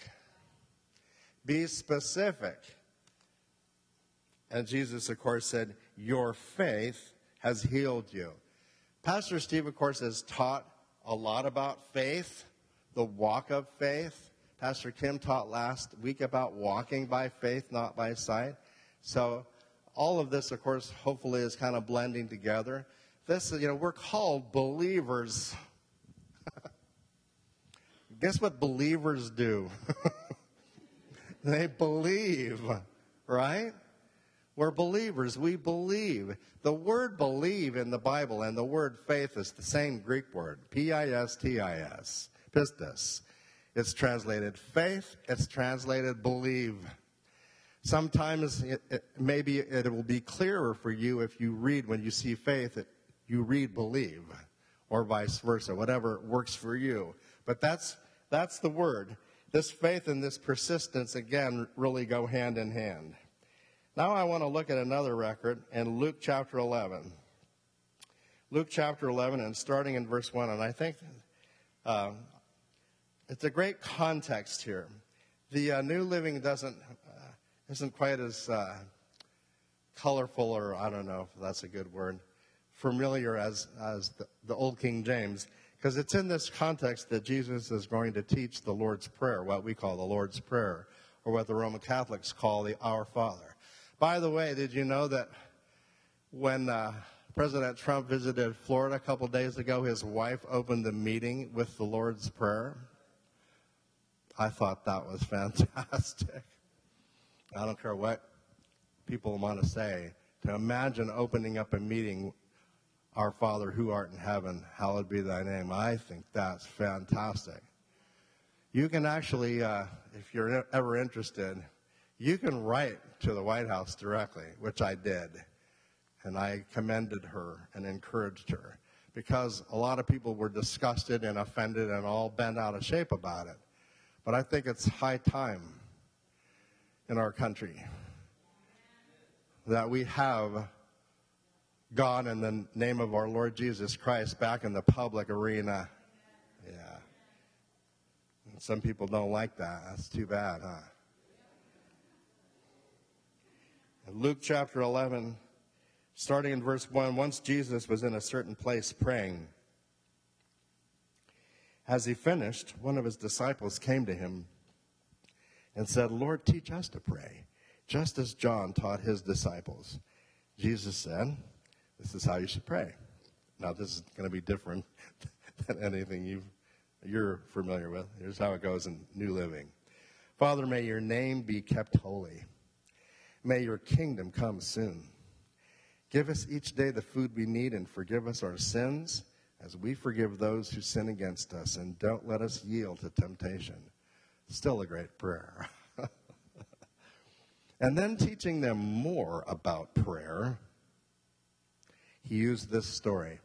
Be 1.45 1.67
specific. 1.67 2.57
And 4.51 4.67
Jesus, 4.67 5.09
of 5.09 5.19
course, 5.19 5.45
said, 5.45 5.75
Your 6.01 6.33
faith 6.33 7.11
has 7.39 7.61
healed 7.61 8.05
you. 8.11 8.31
Pastor 9.03 9.37
Steve, 9.37 9.67
of 9.67 9.75
course, 9.75 9.99
has 9.99 10.21
taught 10.21 10.65
a 11.05 11.13
lot 11.13 11.45
about 11.45 11.91
faith, 11.91 12.45
the 12.93 13.03
walk 13.03 13.49
of 13.49 13.67
faith. 13.77 14.31
Pastor 14.61 14.91
Kim 14.91 15.19
taught 15.19 15.49
last 15.49 15.93
week 16.01 16.21
about 16.21 16.53
walking 16.53 17.05
by 17.05 17.27
faith, 17.27 17.65
not 17.69 17.97
by 17.97 18.13
sight. 18.13 18.55
So, 19.01 19.45
all 19.93 20.21
of 20.21 20.29
this, 20.29 20.51
of 20.51 20.63
course, 20.63 20.93
hopefully 21.03 21.41
is 21.41 21.57
kind 21.57 21.75
of 21.75 21.85
blending 21.85 22.29
together. 22.29 22.85
This, 23.27 23.51
you 23.51 23.67
know, 23.67 23.75
we're 23.75 23.91
called 23.91 24.53
believers. 24.53 25.53
Guess 28.21 28.39
what 28.39 28.61
believers 28.61 29.29
do? 29.29 29.69
they 31.43 31.67
believe, 31.67 32.61
right? 33.27 33.73
We're 34.59 34.71
believers. 34.71 35.37
We 35.37 35.55
believe. 35.55 36.35
The 36.63 36.73
word 36.73 37.17
believe 37.17 37.77
in 37.77 37.89
the 37.89 37.97
Bible 37.97 38.43
and 38.43 38.57
the 38.57 38.65
word 38.65 38.97
faith 39.07 39.37
is 39.37 39.53
the 39.53 39.63
same 39.63 39.99
Greek 39.99 40.25
word, 40.33 40.59
P 40.69 40.91
I 40.91 41.07
S 41.07 41.37
T 41.37 41.61
I 41.61 41.79
S, 41.79 42.27
pistis. 42.51 43.21
It's 43.73 43.93
translated 43.93 44.57
faith, 44.57 45.15
it's 45.29 45.47
translated 45.47 46.21
believe. 46.21 46.75
Sometimes 47.83 48.61
it, 48.63 48.81
it, 48.89 49.05
maybe 49.17 49.59
it 49.59 49.89
will 49.89 50.03
be 50.03 50.19
clearer 50.19 50.73
for 50.73 50.91
you 50.91 51.21
if 51.21 51.39
you 51.39 51.53
read, 51.53 51.87
when 51.87 52.03
you 52.03 52.11
see 52.11 52.35
faith, 52.35 52.75
it, 52.75 52.89
you 53.27 53.43
read 53.43 53.73
believe, 53.73 54.25
or 54.89 55.05
vice 55.05 55.39
versa, 55.39 55.73
whatever 55.73 56.19
works 56.27 56.53
for 56.53 56.75
you. 56.75 57.15
But 57.45 57.61
that's, 57.61 57.95
that's 58.29 58.59
the 58.59 58.69
word. 58.69 59.15
This 59.53 59.71
faith 59.71 60.09
and 60.09 60.21
this 60.21 60.37
persistence, 60.37 61.15
again, 61.15 61.65
really 61.77 62.05
go 62.05 62.27
hand 62.27 62.57
in 62.57 62.71
hand. 62.71 63.15
Now 63.97 64.11
I 64.11 64.23
want 64.23 64.43
to 64.43 64.47
look 64.47 64.69
at 64.69 64.77
another 64.77 65.15
record 65.15 65.63
in 65.73 65.99
Luke 65.99 66.17
chapter 66.21 66.59
11. 66.59 67.11
Luke 68.51 68.67
chapter 68.69 69.09
11, 69.09 69.39
and 69.41 69.55
starting 69.55 69.95
in 69.95 70.07
verse 70.07 70.33
1, 70.33 70.49
and 70.49 70.61
I 70.61 70.71
think 70.71 70.97
uh, 71.85 72.11
it's 73.29 73.43
a 73.43 73.49
great 73.49 73.81
context 73.81 74.63
here. 74.63 74.87
The 75.51 75.71
uh, 75.71 75.81
New 75.81 76.03
Living 76.03 76.39
doesn't, 76.39 76.77
uh, 77.07 77.31
isn't 77.69 77.97
quite 77.97 78.19
as 78.19 78.47
uh, 78.47 78.77
colorful, 79.95 80.51
or 80.51 80.75
I 80.75 80.89
don't 80.89 81.07
know 81.07 81.27
if 81.29 81.41
that's 81.41 81.63
a 81.63 81.67
good 81.67 81.91
word, 81.91 82.19
familiar 82.73 83.37
as, 83.37 83.67
as 83.81 84.09
the, 84.09 84.27
the 84.47 84.55
Old 84.55 84.79
King 84.79 85.03
James, 85.03 85.47
because 85.77 85.97
it's 85.97 86.13
in 86.13 86.27
this 86.27 86.49
context 86.49 87.09
that 87.09 87.23
Jesus 87.23 87.71
is 87.71 87.87
going 87.87 88.13
to 88.13 88.21
teach 88.21 88.61
the 88.61 88.73
Lord's 88.73 89.07
Prayer, 89.07 89.43
what 89.43 89.63
we 89.63 89.73
call 89.73 89.97
the 89.97 90.03
Lord's 90.03 90.39
Prayer, 90.39 90.87
or 91.25 91.33
what 91.33 91.47
the 91.47 91.55
Roman 91.55 91.79
Catholics 91.79 92.31
call 92.31 92.63
the 92.63 92.77
Our 92.81 93.05
Father. 93.05 93.48
By 93.99 94.21
the 94.21 94.29
way, 94.29 94.53
did 94.55 94.73
you 94.73 94.85
know 94.85 95.09
that 95.09 95.27
when 96.31 96.69
uh, 96.69 96.93
President 97.35 97.77
Trump 97.77 98.07
visited 98.07 98.55
Florida 98.55 98.95
a 98.95 98.99
couple 98.99 99.27
days 99.27 99.57
ago, 99.57 99.83
his 99.83 100.05
wife 100.05 100.39
opened 100.49 100.85
the 100.85 100.93
meeting 100.93 101.49
with 101.53 101.75
the 101.75 101.83
Lord's 101.83 102.29
Prayer? 102.29 102.77
I 104.37 104.47
thought 104.47 104.85
that 104.85 105.05
was 105.05 105.21
fantastic. 105.29 106.43
I 107.53 107.65
don't 107.65 107.81
care 107.81 107.93
what 107.93 108.29
people 109.05 109.37
want 109.37 109.61
to 109.61 109.67
say. 109.67 110.13
To 110.45 110.55
imagine 110.55 111.11
opening 111.13 111.57
up 111.57 111.73
a 111.73 111.79
meeting, 111.79 112.31
Our 113.17 113.31
Father 113.31 113.69
who 113.69 113.91
art 113.91 114.13
in 114.13 114.17
heaven, 114.17 114.63
hallowed 114.77 115.09
be 115.09 115.19
thy 115.19 115.43
name. 115.43 115.73
I 115.73 115.97
think 115.97 116.23
that's 116.31 116.65
fantastic. 116.65 117.61
You 118.71 118.87
can 118.87 119.05
actually, 119.05 119.61
uh, 119.61 119.83
if 120.17 120.33
you're 120.33 120.65
ever 120.71 120.95
interested, 120.95 121.61
you 122.19 122.37
can 122.37 122.61
write 122.63 122.99
to 123.21 123.33
the 123.33 123.41
White 123.41 123.67
House 123.67 123.95
directly, 123.95 124.45
which 124.59 124.81
I 124.81 124.93
did. 124.93 125.29
And 126.23 126.37
I 126.37 126.65
commended 126.73 127.23
her 127.23 127.69
and 127.73 127.85
encouraged 127.85 128.49
her 128.51 128.77
because 129.15 129.63
a 129.71 129.77
lot 129.77 129.99
of 129.99 130.07
people 130.07 130.35
were 130.35 130.49
disgusted 130.49 131.23
and 131.23 131.37
offended 131.37 131.89
and 131.89 132.05
all 132.05 132.29
bent 132.29 132.59
out 132.59 132.75
of 132.75 132.85
shape 132.85 133.13
about 133.13 133.47
it. 133.47 133.57
But 134.25 134.35
I 134.35 134.43
think 134.43 134.65
it's 134.65 134.85
high 134.85 135.17
time 135.17 135.79
in 137.07 137.17
our 137.17 137.31
country 137.31 137.83
that 139.65 139.89
we 139.89 140.03
have 140.03 140.67
God 141.95 142.27
in 142.27 142.41
the 142.41 142.65
name 142.75 142.99
of 142.99 143.15
our 143.15 143.29
Lord 143.29 143.55
Jesus 143.55 143.95
Christ 143.95 144.39
back 144.39 144.65
in 144.65 144.73
the 144.73 144.81
public 144.81 145.29
arena. 145.29 145.89
Yeah. 146.67 146.97
And 148.51 148.61
some 148.61 148.81
people 148.81 149.07
don't 149.07 149.31
like 149.31 149.55
that. 149.57 149.83
That's 149.89 150.09
too 150.09 150.25
bad, 150.25 150.61
huh? 150.61 150.81
In 154.07 154.08
Luke 154.19 154.39
chapter 154.41 154.81
11, 154.81 155.37
starting 156.13 156.51
in 156.51 156.61
verse 156.61 156.91
1, 156.91 157.15
once 157.15 157.39
Jesus 157.39 157.87
was 157.87 158.03
in 158.03 158.15
a 158.15 158.19
certain 158.19 158.53
place 158.53 158.91
praying. 158.91 159.47
As 161.87 162.03
he 162.03 162.13
finished, 162.13 162.73
one 162.81 162.97
of 162.97 163.05
his 163.05 163.15
disciples 163.15 163.79
came 163.79 164.05
to 164.05 164.13
him 164.13 164.45
and 165.73 165.87
said, 165.87 166.11
Lord, 166.11 166.45
teach 166.45 166.69
us 166.69 166.89
to 166.89 166.99
pray, 166.99 167.45
just 167.87 168.17
as 168.17 168.33
John 168.33 168.73
taught 168.73 168.99
his 168.99 169.21
disciples. 169.21 169.99
Jesus 170.57 170.97
said, 170.97 171.37
This 171.97 172.13
is 172.13 172.25
how 172.25 172.39
you 172.39 172.47
should 172.47 172.65
pray. 172.65 172.91
Now, 173.57 173.71
this 173.71 173.95
is 173.95 174.03
going 174.17 174.27
to 174.27 174.33
be 174.33 174.41
different 174.41 174.83
than 175.65 175.81
anything 175.81 176.25
you 176.25 176.43
you're 177.05 177.39
familiar 177.53 177.89
with. 177.89 178.07
Here's 178.19 178.37
how 178.37 178.51
it 178.51 178.61
goes 178.61 178.85
in 178.85 178.99
New 179.15 179.33
Living 179.33 179.69
Father, 180.37 180.67
may 180.67 180.81
your 180.81 180.99
name 180.99 181.41
be 181.41 181.61
kept 181.61 181.95
holy. 181.95 182.43
May 183.43 183.63
your 183.63 183.77
kingdom 183.77 184.31
come 184.31 184.59
soon. 184.59 185.09
Give 186.09 186.29
us 186.29 186.47
each 186.49 186.75
day 186.75 186.89
the 186.89 187.01
food 187.01 187.35
we 187.35 187.45
need 187.45 187.73
and 187.73 187.87
forgive 187.87 188.27
us 188.27 188.43
our 188.43 188.57
sins 188.57 189.23
as 189.63 189.77
we 189.77 189.93
forgive 189.93 190.37
those 190.37 190.69
who 190.69 190.81
sin 190.81 191.09
against 191.09 191.53
us. 191.53 191.75
And 191.75 191.97
don't 191.99 192.27
let 192.27 192.41
us 192.41 192.63
yield 192.63 192.99
to 193.01 193.09
temptation. 193.09 193.75
Still 194.47 194.81
a 194.81 194.87
great 194.87 195.17
prayer. 195.17 195.69
and 197.79 197.97
then 197.97 198.17
teaching 198.17 198.61
them 198.61 198.77
more 198.77 199.43
about 199.47 199.93
prayer, 199.93 200.57
he 202.23 202.35
used 202.35 202.71
this 202.71 202.87
story. 202.87 203.39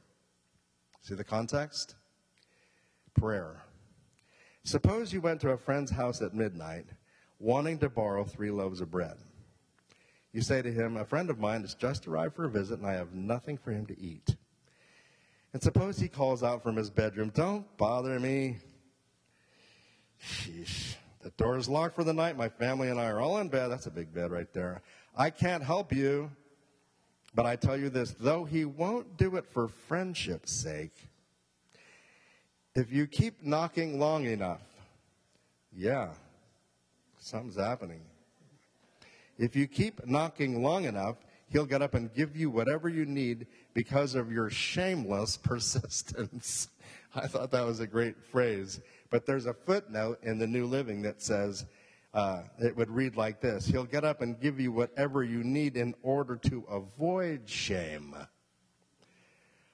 See 1.03 1.15
the 1.15 1.25
context? 1.25 1.95
Prayer. 3.15 3.63
Suppose 4.65 5.13
you 5.13 5.21
went 5.21 5.43
to 5.43 5.51
a 5.51 5.59
friend's 5.59 5.91
house 5.91 6.23
at 6.23 6.33
midnight 6.33 6.87
wanting 7.39 7.79
to 7.79 7.91
borrow 7.91 8.25
three 8.25 8.51
loaves 8.51 8.81
of 8.81 8.91
bread. 8.91 9.17
You 10.35 10.43
say 10.43 10.63
to 10.63 10.73
him, 10.73 10.97
A 10.97 11.05
friend 11.05 11.31
of 11.31 11.39
mine 11.39 11.61
has 11.61 11.75
just 11.75 12.09
arrived 12.09 12.35
for 12.35 12.45
a 12.45 12.51
visit, 12.51 12.81
and 12.81 12.89
I 12.89 12.95
have 12.95 13.15
nothing 13.15 13.57
for 13.57 13.71
him 13.71 13.87
to 13.87 13.99
eat. 13.99 14.35
And 15.53 15.63
suppose 15.63 15.97
he 15.97 16.09
calls 16.09 16.43
out 16.43 16.65
from 16.65 16.75
his 16.75 16.91
bedroom, 16.91 17.31
Don't 17.33 17.65
bother 17.79 18.19
me. 18.19 18.57
Sheesh. 20.21 20.97
The 21.23 21.31
door 21.31 21.57
is 21.57 21.69
locked 21.69 21.95
for 21.95 22.03
the 22.03 22.13
night. 22.13 22.37
My 22.37 22.49
family 22.49 22.89
and 22.91 23.01
I 23.01 23.07
are 23.07 23.21
all 23.21 23.39
in 23.39 23.49
bed. 23.49 23.69
That's 23.69 23.87
a 23.87 23.93
big 23.93 24.13
bed 24.13 24.33
right 24.33 24.53
there. 24.53 24.83
I 25.17 25.31
can't 25.31 25.63
help 25.63 25.93
you. 25.93 26.33
But 27.33 27.47
I 27.47 27.55
tell 27.55 27.77
you 27.77 27.89
this 27.89 28.15
though 28.19 28.45
he 28.45 28.65
won't 28.65 29.17
do 29.17 29.37
it 29.37 29.47
for 29.47 29.69
friendship's 29.69 30.53
sake, 30.53 30.97
if 32.75 32.93
you 32.93 33.07
keep 33.07 33.45
knocking 33.45 34.01
long 34.01 34.25
enough, 34.25 34.63
yeah, 35.73 36.11
something's 37.21 37.57
happening. 37.57 38.01
If 39.39 39.57
you 39.57 39.67
keep 39.67 40.07
knocking 40.07 40.63
long 40.63 40.85
enough, 40.85 41.17
he'll 41.49 41.67
get 41.67 41.83
up 41.83 41.95
and 41.95 42.13
give 42.15 42.37
you 42.37 42.51
whatever 42.51 42.89
you 42.89 43.05
need 43.05 43.47
because 43.75 44.15
of 44.15 44.31
your 44.31 44.51
shameless 44.51 45.37
persistence. 45.43 46.69
I 47.15 47.27
thought 47.27 47.51
that 47.53 47.65
was 47.65 47.81
a 47.81 47.87
great 47.87 48.17
phrase. 48.31 48.81
But 49.11 49.27
there's 49.27 49.47
a 49.47 49.55
footnote 49.55 50.19
in 50.23 50.39
the 50.39 50.47
New 50.47 50.67
Living 50.67 51.03
that 51.03 51.23
says, 51.23 51.67
uh, 52.13 52.43
it 52.61 52.77
would 52.77 52.91
read 52.91 53.17
like 53.17 53.41
this 53.41 53.67
He'll 53.67 53.85
get 53.85 54.05
up 54.05 54.23
and 54.23 54.41
give 54.41 54.61
you 54.61 54.71
whatever 54.71 55.25
you 55.25 55.43
need 55.43 55.77
in 55.77 55.95
order 56.03 56.37
to 56.37 56.65
avoid 56.71 57.49
shame. 57.49 58.15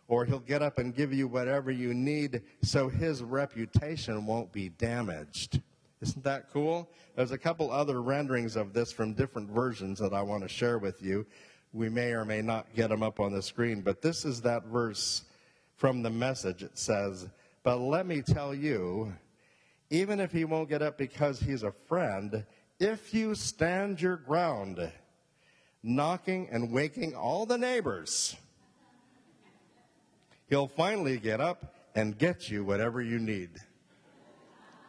Or 0.09 0.25
he'll 0.25 0.41
get 0.41 0.61
up 0.61 0.79
and 0.79 0.95
give 0.95 1.13
you 1.13 1.29
whatever 1.29 1.71
you 1.71 1.95
need 1.95 2.43
so 2.63 2.89
his 2.89 3.23
reputation 3.23 4.27
won't 4.27 4.51
be 4.53 4.71
damaged. 4.71 5.61
Isn't 6.03 6.25
that 6.25 6.51
cool? 6.51 6.89
There's 7.15 7.33
a 7.33 7.39
couple 7.39 7.71
other 7.71 8.01
renderings 8.01 8.57
of 8.57 8.73
this 8.73 8.91
from 8.91 9.13
different 9.13 9.51
versions 9.51 9.99
that 9.99 10.15
I 10.15 10.23
want 10.23 10.43
to 10.43 10.49
share 10.49 10.79
with 10.79 11.03
you. 11.03 11.27
We 11.73 11.91
may 11.91 12.13
or 12.13 12.25
may 12.25 12.41
not 12.41 12.75
get 12.75 12.89
them 12.89 13.03
up 13.03 13.21
on 13.21 13.33
the 13.33 13.43
screen, 13.43 13.83
but 13.83 14.01
this 14.01 14.25
is 14.25 14.41
that 14.43 14.65
verse 14.65 15.25
from 15.77 16.03
the 16.03 16.11
message. 16.11 16.63
It 16.63 16.79
says, 16.79 17.29
But 17.63 17.79
let 17.79 18.07
me 18.07 18.23
tell 18.23 18.55
you, 18.55 19.13
even 19.91 20.21
if 20.21 20.33
he 20.33 20.45
won't 20.45 20.71
get 20.71 20.81
up 20.81 20.97
because 20.97 21.39
he's 21.39 21.63
a 21.63 21.73
friend, 21.87 22.45
if 22.79 23.13
you 23.13 23.35
stand 23.35 24.01
your 24.01 24.17
ground, 24.17 24.91
knocking 25.83 26.49
and 26.51 26.73
waking 26.73 27.15
all 27.15 27.45
the 27.45 27.59
neighbors, 27.59 28.37
he'll 30.49 30.69
finally 30.69 31.19
get 31.19 31.43
up 31.43 31.75
and 31.95 32.17
get 32.17 32.49
you 32.49 32.65
whatever 32.65 33.03
you 33.03 33.19
need. 33.19 33.51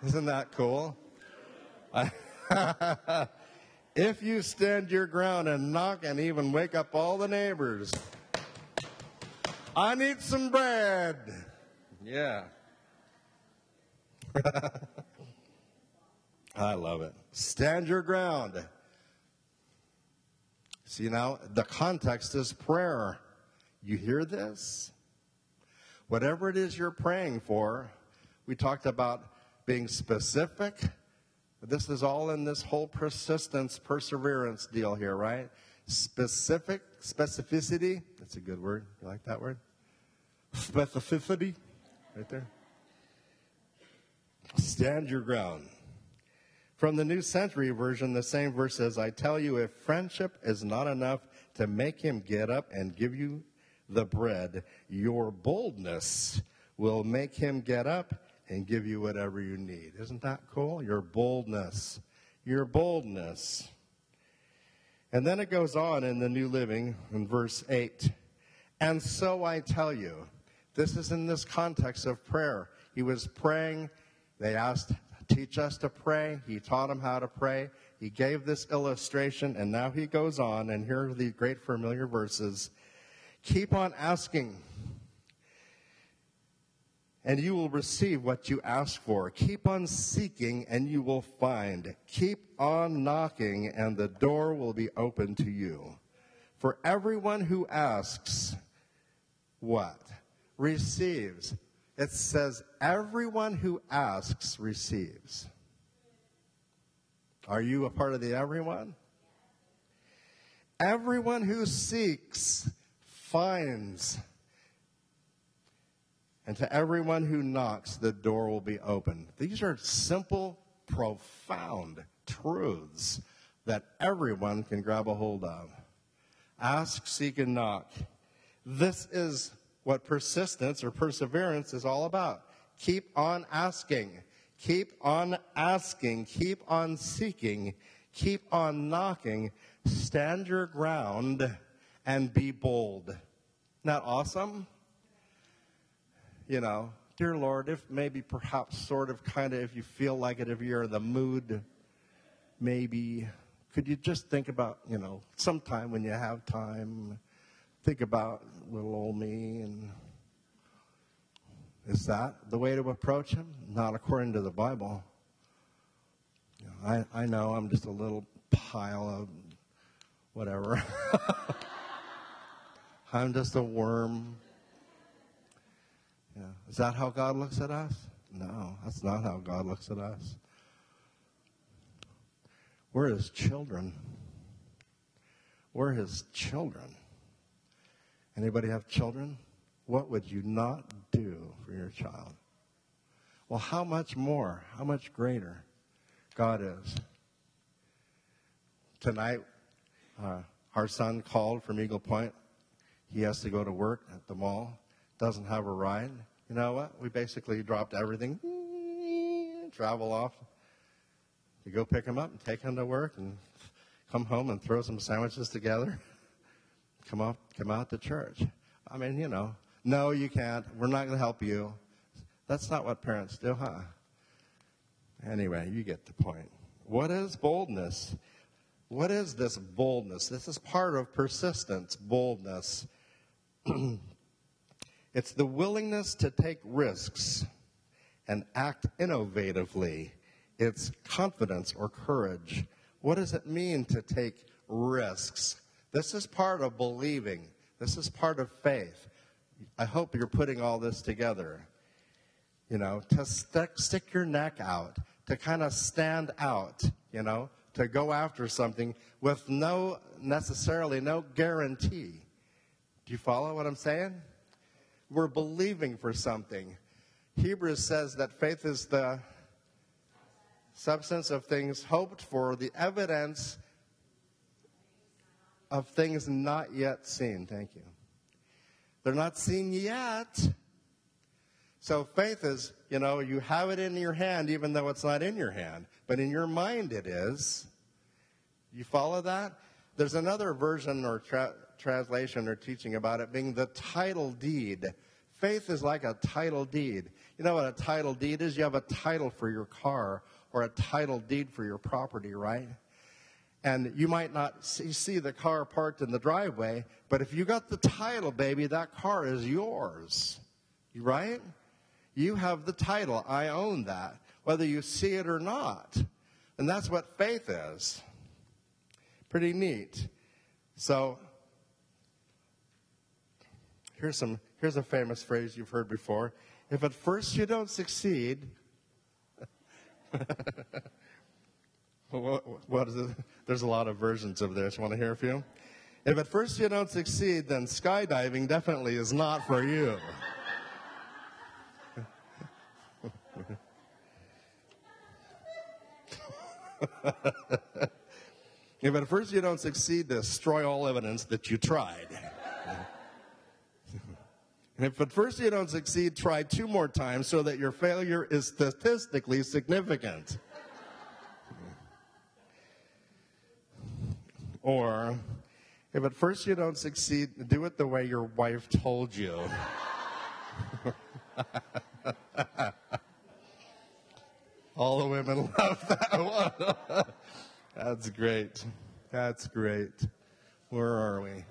Isn't 0.04 0.26
that 0.26 0.52
cool? 0.54 0.97
if 3.96 4.24
you 4.24 4.42
stand 4.42 4.90
your 4.90 5.08
ground 5.08 5.48
and 5.50 5.72
knock 5.74 6.06
and 6.06 6.20
even 6.20 6.52
wake 6.52 6.76
up 6.76 6.94
all 6.94 7.18
the 7.18 7.28
neighbors, 7.28 7.92
I 9.76 9.96
need 9.96 10.22
some 10.22 10.50
bread. 10.50 11.18
Yeah. 12.04 12.44
I 16.56 16.74
love 16.74 17.02
it. 17.02 17.14
Stand 17.32 17.88
your 17.88 18.02
ground. 18.02 18.66
See 20.86 21.10
now, 21.10 21.40
the 21.54 21.64
context 21.64 22.36
is 22.36 22.54
prayer. 22.54 23.18
You 23.84 23.98
hear 23.98 24.26
this? 24.26 24.92
Whatever 26.08 26.50
it 26.50 26.58
is 26.58 26.78
you're 26.78 26.92
praying 26.92 27.40
for, 27.42 27.92
we 28.46 28.56
talked 28.56 28.86
about 28.86 29.24
being 29.66 29.88
specific. 29.88 30.74
This 31.63 31.89
is 31.89 32.02
all 32.02 32.32
in 32.32 32.43
this 32.43 32.63
whole 32.63 32.88
persistence, 32.88 33.78
perseverance 33.78 34.65
deal 34.65 34.95
here, 34.95 35.15
right? 35.15 35.50
Specific, 35.86 36.82
specificity. 37.02 38.02
That's 38.19 38.36
a 38.36 38.39
good 38.39 38.62
word. 38.62 38.86
You 39.02 39.08
like 39.08 39.24
that 39.26 39.39
word? 39.39 39.58
Specificity. 40.56 41.56
Right 42.15 42.28
there. 42.30 42.47
Stand 44.58 45.10
your 45.10 45.21
ground. 45.21 45.67
From 46.78 46.95
the 46.95 47.06
New 47.06 47.21
Century 47.21 47.69
Version, 47.69 48.12
the 48.12 48.24
same 48.24 48.52
verse 48.54 48.78
says, 48.78 48.97
I 48.97 49.12
tell 49.12 49.39
you, 49.39 49.58
if 49.58 49.71
friendship 49.86 50.34
is 50.43 50.63
not 50.63 50.88
enough 50.88 51.21
to 51.54 51.67
make 51.67 52.02
him 52.02 52.21
get 52.21 52.50
up 52.50 52.69
and 52.74 52.95
give 52.95 53.15
you 53.15 53.43
the 53.88 54.04
bread, 54.04 54.63
your 54.89 55.30
boldness 55.30 56.41
will 56.78 57.04
make 57.04 57.36
him 57.36 57.62
get 57.62 57.86
up 57.86 58.15
and 58.52 58.68
give 58.68 58.86
you 58.86 59.00
whatever 59.00 59.40
you 59.40 59.58
need. 59.58 59.94
Isn't 59.98 60.22
that 60.24 60.42
cool? 60.54 60.84
Your 60.84 61.00
boldness. 61.00 62.02
Your 62.44 62.66
boldness. 62.66 63.70
And 65.14 65.26
then 65.26 65.40
it 65.40 65.50
goes 65.50 65.78
on 65.78 66.04
in 66.04 66.20
the 66.20 66.28
New 66.28 66.50
Living 66.50 66.96
in 67.14 67.26
verse 67.26 67.64
8. 67.70 68.12
And 68.82 69.02
so 69.02 69.46
I 69.46 69.62
tell 69.62 69.94
you, 69.94 70.28
this 70.76 70.98
is 70.98 71.14
in 71.14 71.28
this 71.28 71.46
context 71.46 72.06
of 72.06 72.24
prayer. 72.26 72.70
He 72.94 73.04
was 73.04 73.26
praying. 73.26 73.90
They 74.38 74.56
asked, 74.56 74.92
teach 75.30 75.58
us 75.58 75.78
to 75.78 75.90
pray. 75.90 76.42
He 76.46 76.60
taught 76.60 76.88
them 76.88 77.00
how 77.00 77.20
to 77.20 77.28
pray. 77.28 77.70
He 78.02 78.10
gave 78.10 78.46
this 78.46 78.68
illustration, 78.70 79.56
and 79.56 79.72
now 79.72 79.92
he 79.92 80.08
goes 80.08 80.40
on, 80.40 80.72
and 80.72 80.86
here 80.86 81.06
are 81.06 81.14
the 81.14 81.32
great 81.32 81.62
familiar 81.62 82.06
verses. 82.06 82.72
Keep 83.44 83.74
on 83.74 83.94
asking 83.98 84.58
and 87.24 87.40
you 87.40 87.56
will 87.56 87.70
receive 87.70 88.24
what 88.24 88.50
you 88.50 88.60
ask 88.64 89.02
for. 89.04 89.30
Keep 89.30 89.68
on 89.68 89.86
seeking, 89.86 90.66
and 90.70 90.90
you 90.90 91.02
will 91.02 91.22
find. 91.22 91.96
Keep 92.08 92.40
on 92.60 93.04
knocking, 93.04 93.68
and 93.68 93.96
the 93.96 94.08
door 94.08 94.54
will 94.54 94.74
be 94.74 94.90
open 94.98 95.36
to 95.36 95.50
you. 95.50 95.98
For 96.58 96.78
everyone 96.84 97.42
who 97.42 97.68
asks, 97.68 98.56
what? 99.60 100.00
Receives. 100.58 101.56
It 101.98 102.12
says, 102.12 102.64
everyone 102.80 103.56
who 103.56 103.82
asks 103.92 104.60
receives. 104.60 105.48
Are 107.48 107.62
you 107.62 107.86
a 107.86 107.90
part 107.90 108.14
of 108.14 108.22
the 108.22 108.34
everyone? 108.34 108.96
Everyone 110.80 111.44
who 111.44 111.68
seeks 111.68 112.70
finds. 113.06 114.18
And 116.48 116.58
to 116.58 116.74
everyone 116.74 117.26
who 117.26 117.44
knocks, 117.44 117.98
the 117.98 118.12
door 118.12 118.50
will 118.50 118.62
be 118.62 118.80
opened. 118.80 119.28
These 119.38 119.62
are 119.62 119.78
simple, 119.78 120.60
profound 120.88 122.04
truths 122.26 123.22
that 123.66 123.84
everyone 124.00 124.64
can 124.64 124.82
grab 124.82 125.08
a 125.08 125.14
hold 125.14 125.44
of. 125.44 125.70
Ask, 126.60 127.08
seek, 127.08 127.38
and 127.38 127.54
knock. 127.54 127.92
This 128.66 129.08
is 129.12 129.52
what 129.84 130.04
persistence 130.04 130.84
or 130.84 130.92
perseverance 130.92 131.74
is 131.74 131.86
all 131.86 132.06
about. 132.06 132.44
Keep 132.80 133.10
on 133.16 133.46
asking. 133.52 134.12
Keep 134.60 134.94
on 135.02 135.38
asking. 135.56 136.26
Keep 136.26 136.64
on 136.68 136.98
seeking. 136.98 137.74
Keep 138.14 138.44
on 138.52 138.90
knocking. 138.90 139.52
Stand 139.86 140.48
your 140.48 140.68
ground 140.68 141.58
and 142.06 142.34
be 142.34 142.52
bold. 142.52 143.16
That 143.84 144.04
awesome? 144.06 144.68
You 146.52 146.60
know, 146.60 146.92
dear 147.16 147.38
Lord, 147.38 147.70
if 147.70 147.82
maybe 147.90 148.22
perhaps 148.22 148.78
sort 148.78 149.10
of 149.10 149.24
kind 149.24 149.54
of 149.54 149.62
if 149.62 149.74
you 149.74 149.84
feel 149.84 150.18
like 150.18 150.42
it, 150.42 150.50
if 150.50 150.62
you're 150.62 150.84
in 150.84 150.92
the 150.92 151.00
mood, 151.00 151.62
maybe 152.60 153.26
could 153.74 153.88
you 153.88 153.96
just 153.96 154.28
think 154.28 154.50
about, 154.50 154.80
you 154.90 154.98
know, 154.98 155.22
sometime 155.38 155.92
when 155.92 156.04
you 156.04 156.12
have 156.12 156.46
time, 156.46 157.18
think 157.86 158.02
about 158.02 158.44
little 158.70 158.94
old 158.94 159.16
me 159.16 159.62
and 159.62 159.90
is 161.88 162.06
that 162.08 162.36
the 162.50 162.58
way 162.58 162.76
to 162.76 162.90
approach 162.90 163.34
him? 163.34 163.48
Not 163.70 163.96
according 163.96 164.34
to 164.34 164.42
the 164.42 164.52
Bible. 164.52 165.02
You 166.60 166.66
know, 166.66 167.06
I, 167.14 167.22
I 167.22 167.26
know 167.28 167.54
I'm 167.54 167.70
just 167.70 167.86
a 167.86 167.92
little 167.92 168.26
pile 168.50 169.08
of 169.08 169.30
whatever. 170.34 170.84
I'm 173.14 173.34
just 173.34 173.56
a 173.56 173.64
worm. 173.64 174.36
Yeah. 176.36 176.44
Is 176.70 176.78
that 176.78 176.96
how 176.96 177.10
God 177.10 177.36
looks 177.36 177.60
at 177.60 177.72
us? 177.72 177.94
No, 178.32 178.78
that's 178.84 179.04
not 179.04 179.24
how 179.24 179.38
God 179.38 179.65
looks 179.65 179.91
at 179.91 179.98
us. 179.98 180.36
We're 182.94 183.10
his 183.10 183.30
children. 183.30 183.94
We're 185.74 185.91
his 185.91 186.24
children. 186.34 186.96
Anybody 188.38 188.70
have 188.70 188.88
children? 188.88 189.38
What 189.86 190.10
would 190.10 190.30
you 190.30 190.41
not 190.44 190.86
do 191.12 191.54
for 191.65 191.74
your 191.74 191.89
child? 191.89 192.34
Well, 193.50 193.60
how 193.60 193.84
much 193.84 194.15
more, 194.15 194.63
how 194.78 194.86
much 194.86 195.12
greater 195.12 195.63
God 196.36 196.62
is. 196.62 196.96
Tonight, 199.00 199.39
uh, 200.22 200.39
our 200.76 200.88
son 200.88 201.22
called 201.22 201.63
from 201.63 201.80
Eagle 201.80 202.00
Point. 202.00 202.34
He 203.13 203.22
has 203.24 203.41
to 203.41 203.50
go 203.50 203.63
to 203.63 203.72
work 203.72 204.02
at 204.13 204.26
the 204.28 204.36
mall, 204.36 204.80
doesn't 205.22 205.46
have 205.46 205.68
a 205.68 205.72
ride. 205.72 206.10
You 206.50 206.56
know 206.56 206.74
what? 206.74 207.00
We 207.00 207.08
basically 207.08 207.62
dropped 207.62 207.94
everything, 207.94 208.40
travel 209.72 210.12
off, 210.12 210.34
to 211.64 211.70
go 211.70 211.86
pick 211.86 212.06
him 212.06 212.18
up 212.18 212.32
and 212.32 212.44
take 212.44 212.60
him 212.60 212.76
to 212.76 212.86
work 212.86 213.14
and 213.18 213.38
come 214.12 214.26
home 214.26 214.50
and 214.50 214.60
throw 214.60 214.82
some 214.82 215.00
sandwiches 215.00 215.48
together, 215.48 216.00
come 217.06 217.22
off, 217.22 217.38
come 217.56 217.70
out 217.70 217.92
to 217.92 218.00
church. 218.00 218.42
I 218.90 218.98
mean, 218.98 219.20
you 219.20 219.28
know, 219.28 219.56
no, 219.84 220.10
you 220.10 220.28
can't. 220.28 220.66
We're 220.76 220.88
not 220.88 221.06
going 221.06 221.12
to 221.12 221.24
help 221.24 221.44
you. 221.44 221.72
That's 222.48 222.72
not 222.72 222.84
what 222.84 223.04
parents 223.04 223.38
do, 223.38 223.54
huh? 223.54 223.82
Anyway, 225.30 225.70
you 225.72 225.84
get 225.84 226.04
the 226.08 226.14
point. 226.14 226.50
What 226.88 227.12
is 227.12 227.36
boldness? 227.36 228.16
What 228.90 229.12
is 229.12 229.36
this 229.36 229.56
boldness? 229.56 230.30
This 230.30 230.48
is 230.48 230.58
part 230.58 230.96
of 230.96 231.14
persistence, 231.14 231.96
boldness. 231.96 232.88
it's 235.13 235.32
the 235.32 235.45
willingness 235.45 236.15
to 236.15 236.32
take 236.32 236.60
risks 236.63 237.45
and 238.28 238.45
act 238.56 238.86
innovatively 239.00 240.12
it's 240.62 240.91
confidence 241.04 241.74
or 241.76 241.89
courage. 241.89 242.65
What 243.02 243.15
does 243.15 243.34
it 243.34 243.47
mean 243.47 243.84
to 243.86 244.04
take 244.04 244.45
risks? 244.67 245.60
This 245.91 246.13
is 246.13 246.28
part 246.28 246.62
of 246.62 246.78
believing. 246.78 247.47
This 247.80 247.97
is 247.97 248.10
part 248.10 248.39
of 248.39 248.47
faith. 248.62 249.08
I 249.80 249.86
hope 249.86 250.13
you're 250.13 250.28
putting 250.28 250.62
all 250.62 250.78
this 250.78 251.02
together. 251.02 251.65
You 252.69 252.78
know, 252.78 253.02
to 253.10 253.26
stick, 253.26 253.71
stick 253.78 254.13
your 254.13 254.24
neck 254.24 254.58
out, 254.60 254.97
to 255.26 255.36
kind 255.36 255.63
of 255.63 255.74
stand 255.74 256.30
out, 256.38 256.84
you 257.12 257.24
know, 257.24 257.50
to 257.74 257.88
go 257.88 258.13
after 258.13 258.47
something 258.47 258.93
with 259.19 259.50
no 259.50 259.97
necessarily 260.21 261.02
no 261.02 261.26
guarantee. 261.34 262.21
Do 263.08 263.13
you 263.13 263.17
follow 263.17 263.56
what 263.56 263.65
I'm 263.65 263.76
saying? 263.76 264.13
We're 265.12 265.28
believing 265.28 265.97
for 265.97 266.13
something. 266.13 266.78
Hebrews 267.36 267.86
says 267.86 268.15
that 268.15 268.32
faith 268.32 268.63
is 268.63 268.86
the 268.86 269.19
substance 270.74 271.30
of 271.32 271.45
things 271.45 271.84
hoped 271.84 272.21
for, 272.21 272.56
the 272.56 272.71
evidence 272.74 273.58
of 275.69 275.89
things 275.89 276.30
not 276.30 276.74
yet 276.74 277.06
seen. 277.06 277.45
Thank 277.45 277.71
you. 277.76 277.82
They're 279.04 279.13
not 279.13 279.38
seen 279.38 279.74
yet. 279.74 280.47
So 281.82 282.06
faith 282.15 282.45
is, 282.45 282.71
you 282.89 283.00
know, 283.00 283.19
you 283.19 283.41
have 283.41 283.69
it 283.69 283.80
in 283.80 283.97
your 283.97 284.13
hand 284.13 284.50
even 284.50 284.71
though 284.71 284.88
it's 284.88 285.04
not 285.04 285.21
in 285.21 285.36
your 285.36 285.52
hand, 285.52 285.88
but 286.08 286.21
in 286.21 286.30
your 286.30 286.47
mind 286.47 286.93
it 286.93 287.06
is. 287.06 287.67
You 288.74 288.86
follow 288.86 289.21
that? 289.24 289.54
There's 289.97 290.13
another 290.13 290.54
version 290.54 291.04
or 291.04 291.19
tra- 291.19 291.54
translation 291.82 292.48
or 292.48 292.56
teaching 292.56 292.96
about 292.96 293.20
it 293.20 293.34
being 293.34 293.54
the 293.54 293.65
title 293.67 294.32
deed. 294.32 294.94
Faith 295.38 295.70
is 295.70 295.84
like 295.84 296.04
a 296.04 296.13
title 296.22 296.65
deed. 296.65 297.10
You 297.38 297.44
know 297.44 297.56
what 297.56 297.65
a 297.65 297.72
title 297.72 298.13
deed 298.13 298.41
is? 298.41 298.56
You 298.56 298.63
have 298.63 298.76
a 298.76 298.82
title 298.82 299.30
for 299.30 299.50
your 299.50 299.65
car 299.65 300.22
or 300.54 300.63
a 300.63 300.70
title 300.70 301.20
deed 301.20 301.50
for 301.50 301.63
your 301.63 301.80
property, 301.80 302.34
right? 302.34 302.67
And 303.63 303.94
you 303.96 304.08
might 304.08 304.34
not 304.34 304.65
see, 304.65 305.20
the 305.20 305.34
car 305.34 305.65
parked 305.65 306.02
in 306.02 306.12
the 306.12 306.20
driveway, 306.20 306.84
but 307.10 307.22
if 307.22 307.34
you 307.34 307.46
got 307.46 307.70
the 307.70 307.78
title, 307.78 308.32
baby, 308.32 308.67
that 308.67 308.94
car 308.96 309.26
is 309.26 309.48
yours, 309.48 310.39
right? 310.96 311.41
You 312.15 312.36
have 312.36 312.65
the 312.65 312.74
title. 312.74 313.24
I 313.28 313.50
own 313.50 313.84
that, 313.86 314.17
whether 314.44 314.65
you 314.65 314.82
see 314.82 315.13
it 315.13 315.28
or 315.28 315.39
not. 315.39 315.98
And 316.58 316.67
that's 316.67 316.89
what 316.89 317.17
faith 317.17 317.50
is. 317.50 318.02
Pretty 319.30 319.54
neat. 319.54 320.08
So, 320.76 321.20
here's 324.02 324.18
some 324.18 324.40
here's 324.60 324.76
a 324.76 324.84
famous 324.84 325.24
phrase 325.24 325.56
you've 325.56 325.70
heard 325.70 325.88
before. 325.88 326.34
If 326.70 326.84
at 326.84 326.94
first 326.94 327.38
you 327.38 327.46
don't 327.46 327.70
succeed, 327.70 328.40
what, 332.10 332.70
what 332.70 332.88
is 332.88 332.96
it? 332.96 333.10
There's 333.46 333.62
a 333.62 333.68
lot 333.68 333.88
of 333.88 333.98
versions 333.98 334.42
of 334.42 334.56
this. 334.56 334.80
Want 334.80 334.92
to 334.92 334.98
hear 334.98 335.12
a 335.12 335.16
few? 335.16 335.44
If 336.04 336.18
at 336.18 336.28
first 336.28 336.60
you 336.60 336.68
don't 336.68 336.90
succeed, 336.90 337.48
then 337.48 337.66
skydiving 337.66 338.48
definitely 338.48 338.96
is 338.96 339.14
not 339.14 339.46
for 339.46 339.64
you. 339.64 340.00
if 348.82 348.96
at 348.96 349.08
first 349.08 349.32
you 349.32 349.42
don't 349.42 349.60
succeed, 349.60 350.08
destroy 350.08 350.68
all 350.68 350.88
evidence 350.88 351.26
that 351.26 351.52
you 351.52 351.60
tried. 351.60 352.08
And 354.82 354.91
if 354.91 355.00
at 355.00 355.12
first 355.12 355.39
you 355.39 355.52
don't 355.52 355.70
succeed, 355.70 356.15
try 356.15 356.41
two 356.41 356.67
more 356.67 356.88
times 356.88 357.28
so 357.28 357.44
that 357.44 357.60
your 357.60 357.72
failure 357.72 358.28
is 358.32 358.48
statistically 358.48 359.44
significant. 359.44 360.39
or 364.63 365.20
if 365.94 366.04
at 366.04 366.15
first 366.15 366.48
you 366.48 366.56
don't 366.56 366.80
succeed, 366.80 367.30
do 367.48 367.65
it 367.65 367.78
the 367.78 367.86
way 367.86 368.06
your 368.06 368.24
wife 368.24 368.67
told 368.70 369.15
you. 369.15 369.39
All 374.76 374.98
the 374.98 375.08
women 375.08 375.54
love 375.60 375.88
that 375.89 376.54
one. 376.58 377.06
That's 377.76 378.10
great. 378.10 378.65
That's 379.12 379.46
great. 379.46 380.08
Where 380.70 380.96
are 380.96 381.22
we? 381.22 381.46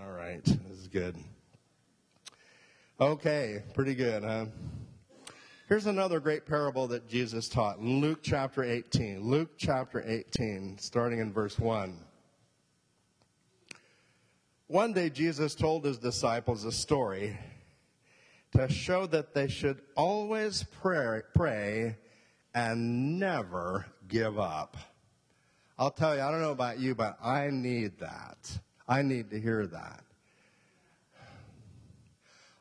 All 0.00 0.12
right. 0.12 0.44
This 0.44 0.78
is 0.78 0.86
good. 0.86 1.16
Okay, 3.00 3.62
pretty 3.74 3.94
good, 3.94 4.24
huh? 4.24 4.46
Here's 5.68 5.86
another 5.86 6.18
great 6.18 6.46
parable 6.46 6.88
that 6.88 7.08
Jesus 7.08 7.48
taught 7.48 7.80
Luke 7.80 8.18
chapter 8.22 8.64
18. 8.64 9.22
Luke 9.22 9.50
chapter 9.56 10.02
18, 10.04 10.78
starting 10.78 11.20
in 11.20 11.32
verse 11.32 11.60
1. 11.60 11.96
One 14.66 14.92
day, 14.92 15.10
Jesus 15.10 15.54
told 15.54 15.84
his 15.84 15.98
disciples 15.98 16.64
a 16.64 16.72
story 16.72 17.38
to 18.56 18.68
show 18.68 19.06
that 19.06 19.32
they 19.32 19.46
should 19.46 19.80
always 19.96 20.64
pray, 20.64 21.20
pray 21.36 21.98
and 22.52 23.20
never 23.20 23.86
give 24.08 24.40
up. 24.40 24.76
I'll 25.78 25.92
tell 25.92 26.16
you, 26.16 26.22
I 26.22 26.32
don't 26.32 26.40
know 26.40 26.50
about 26.50 26.80
you, 26.80 26.96
but 26.96 27.16
I 27.22 27.50
need 27.52 28.00
that. 28.00 28.58
I 28.88 29.02
need 29.02 29.30
to 29.30 29.40
hear 29.40 29.68
that. 29.68 30.02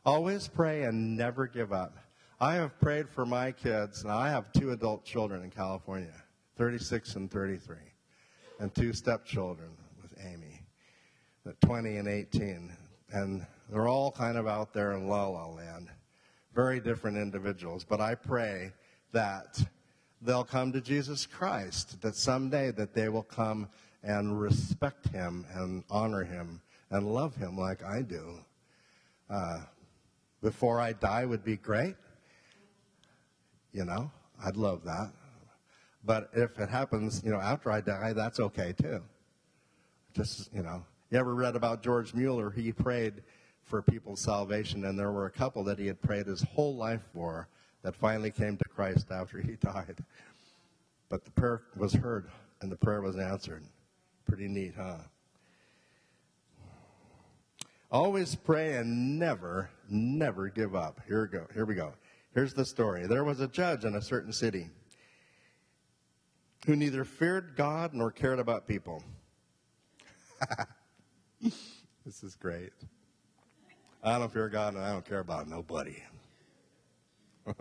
Always 0.07 0.47
pray 0.47 0.83
and 0.83 1.17
never 1.17 1.47
give 1.47 1.73
up. 1.73 1.97
I 2.39 2.53
have 2.53 2.79
prayed 2.79 3.09
for 3.09 3.25
my 3.25 3.51
kids. 3.51 4.05
Now, 4.05 4.17
I 4.17 4.29
have 4.29 4.53
two 4.53 4.71
adult 4.71 5.03
children 5.03 5.43
in 5.43 5.49
California 5.49 6.13
36 6.55 7.17
and 7.17 7.29
33, 7.29 7.75
and 8.61 8.73
two 8.73 8.93
stepchildren 8.93 9.67
with 10.01 10.13
Amy, 10.25 10.61
20 11.59 11.97
and 11.97 12.07
18. 12.07 12.71
And 13.11 13.45
they're 13.69 13.89
all 13.89 14.09
kind 14.09 14.37
of 14.37 14.47
out 14.47 14.71
there 14.71 14.93
in 14.93 15.09
la 15.09 15.27
la 15.27 15.45
land, 15.45 15.89
very 16.55 16.79
different 16.79 17.17
individuals. 17.17 17.83
But 17.83 17.99
I 17.99 18.15
pray 18.15 18.71
that 19.11 19.61
they'll 20.21 20.45
come 20.45 20.71
to 20.71 20.79
Jesus 20.79 21.25
Christ, 21.25 22.01
that 22.01 22.15
someday 22.15 22.71
that 22.71 22.93
they 22.93 23.09
will 23.09 23.23
come 23.23 23.67
and 24.03 24.39
respect 24.39 25.09
him 25.09 25.45
and 25.53 25.83
honor 25.89 26.23
him 26.23 26.61
and 26.91 27.13
love 27.13 27.35
him 27.35 27.57
like 27.57 27.83
I 27.83 28.03
do. 28.03 28.39
Uh, 29.29 29.63
before 30.41 30.79
I 30.79 30.93
die 30.93 31.25
would 31.25 31.43
be 31.43 31.57
great. 31.57 31.95
You 33.71 33.85
know, 33.85 34.11
I'd 34.43 34.55
love 34.55 34.83
that. 34.85 35.11
But 36.03 36.29
if 36.33 36.57
it 36.59 36.69
happens, 36.69 37.21
you 37.23 37.31
know, 37.31 37.39
after 37.39 37.71
I 37.71 37.81
die, 37.81 38.13
that's 38.13 38.39
okay 38.39 38.73
too. 38.73 39.01
Just, 40.15 40.53
you 40.53 40.63
know, 40.63 40.83
you 41.11 41.17
ever 41.17 41.35
read 41.35 41.55
about 41.55 41.83
George 41.83 42.13
Mueller? 42.13 42.49
He 42.49 42.71
prayed 42.71 43.21
for 43.63 43.81
people's 43.81 44.21
salvation, 44.21 44.85
and 44.85 44.97
there 44.97 45.11
were 45.11 45.25
a 45.25 45.31
couple 45.31 45.63
that 45.65 45.77
he 45.77 45.87
had 45.87 46.01
prayed 46.01 46.27
his 46.27 46.41
whole 46.41 46.75
life 46.75 47.01
for 47.13 47.49
that 47.83 47.95
finally 47.95 48.31
came 48.31 48.57
to 48.57 48.65
Christ 48.65 49.07
after 49.11 49.39
he 49.39 49.51
died. 49.61 49.97
But 51.09 51.25
the 51.25 51.31
prayer 51.31 51.61
was 51.75 51.93
heard 51.93 52.29
and 52.61 52.71
the 52.71 52.75
prayer 52.75 53.01
was 53.01 53.17
answered. 53.17 53.63
Pretty 54.25 54.47
neat, 54.47 54.73
huh? 54.75 54.97
Always 57.89 58.35
pray 58.35 58.73
and 58.73 59.17
never, 59.17 59.69
never 59.89 60.49
give 60.49 60.75
up. 60.75 61.01
Here 61.07 61.23
we 61.23 61.27
go. 61.37 61.47
Here 61.53 61.65
we 61.65 61.75
go. 61.75 61.93
Here's 62.33 62.53
the 62.53 62.65
story. 62.65 63.07
There 63.07 63.23
was 63.23 63.39
a 63.39 63.47
judge 63.47 63.85
in 63.85 63.95
a 63.95 64.01
certain 64.01 64.31
city 64.31 64.69
who 66.65 66.75
neither 66.75 67.03
feared 67.03 67.55
God 67.55 67.93
nor 67.93 68.11
cared 68.11 68.39
about 68.39 68.67
people. 68.67 69.03
this 71.41 72.23
is 72.23 72.35
great. 72.35 72.73
I 74.03 74.19
don't 74.19 74.31
fear 74.31 74.49
God 74.49 74.75
and 74.75 74.83
I 74.83 74.91
don't 74.91 75.05
care 75.05 75.19
about 75.19 75.47
nobody. 75.47 76.03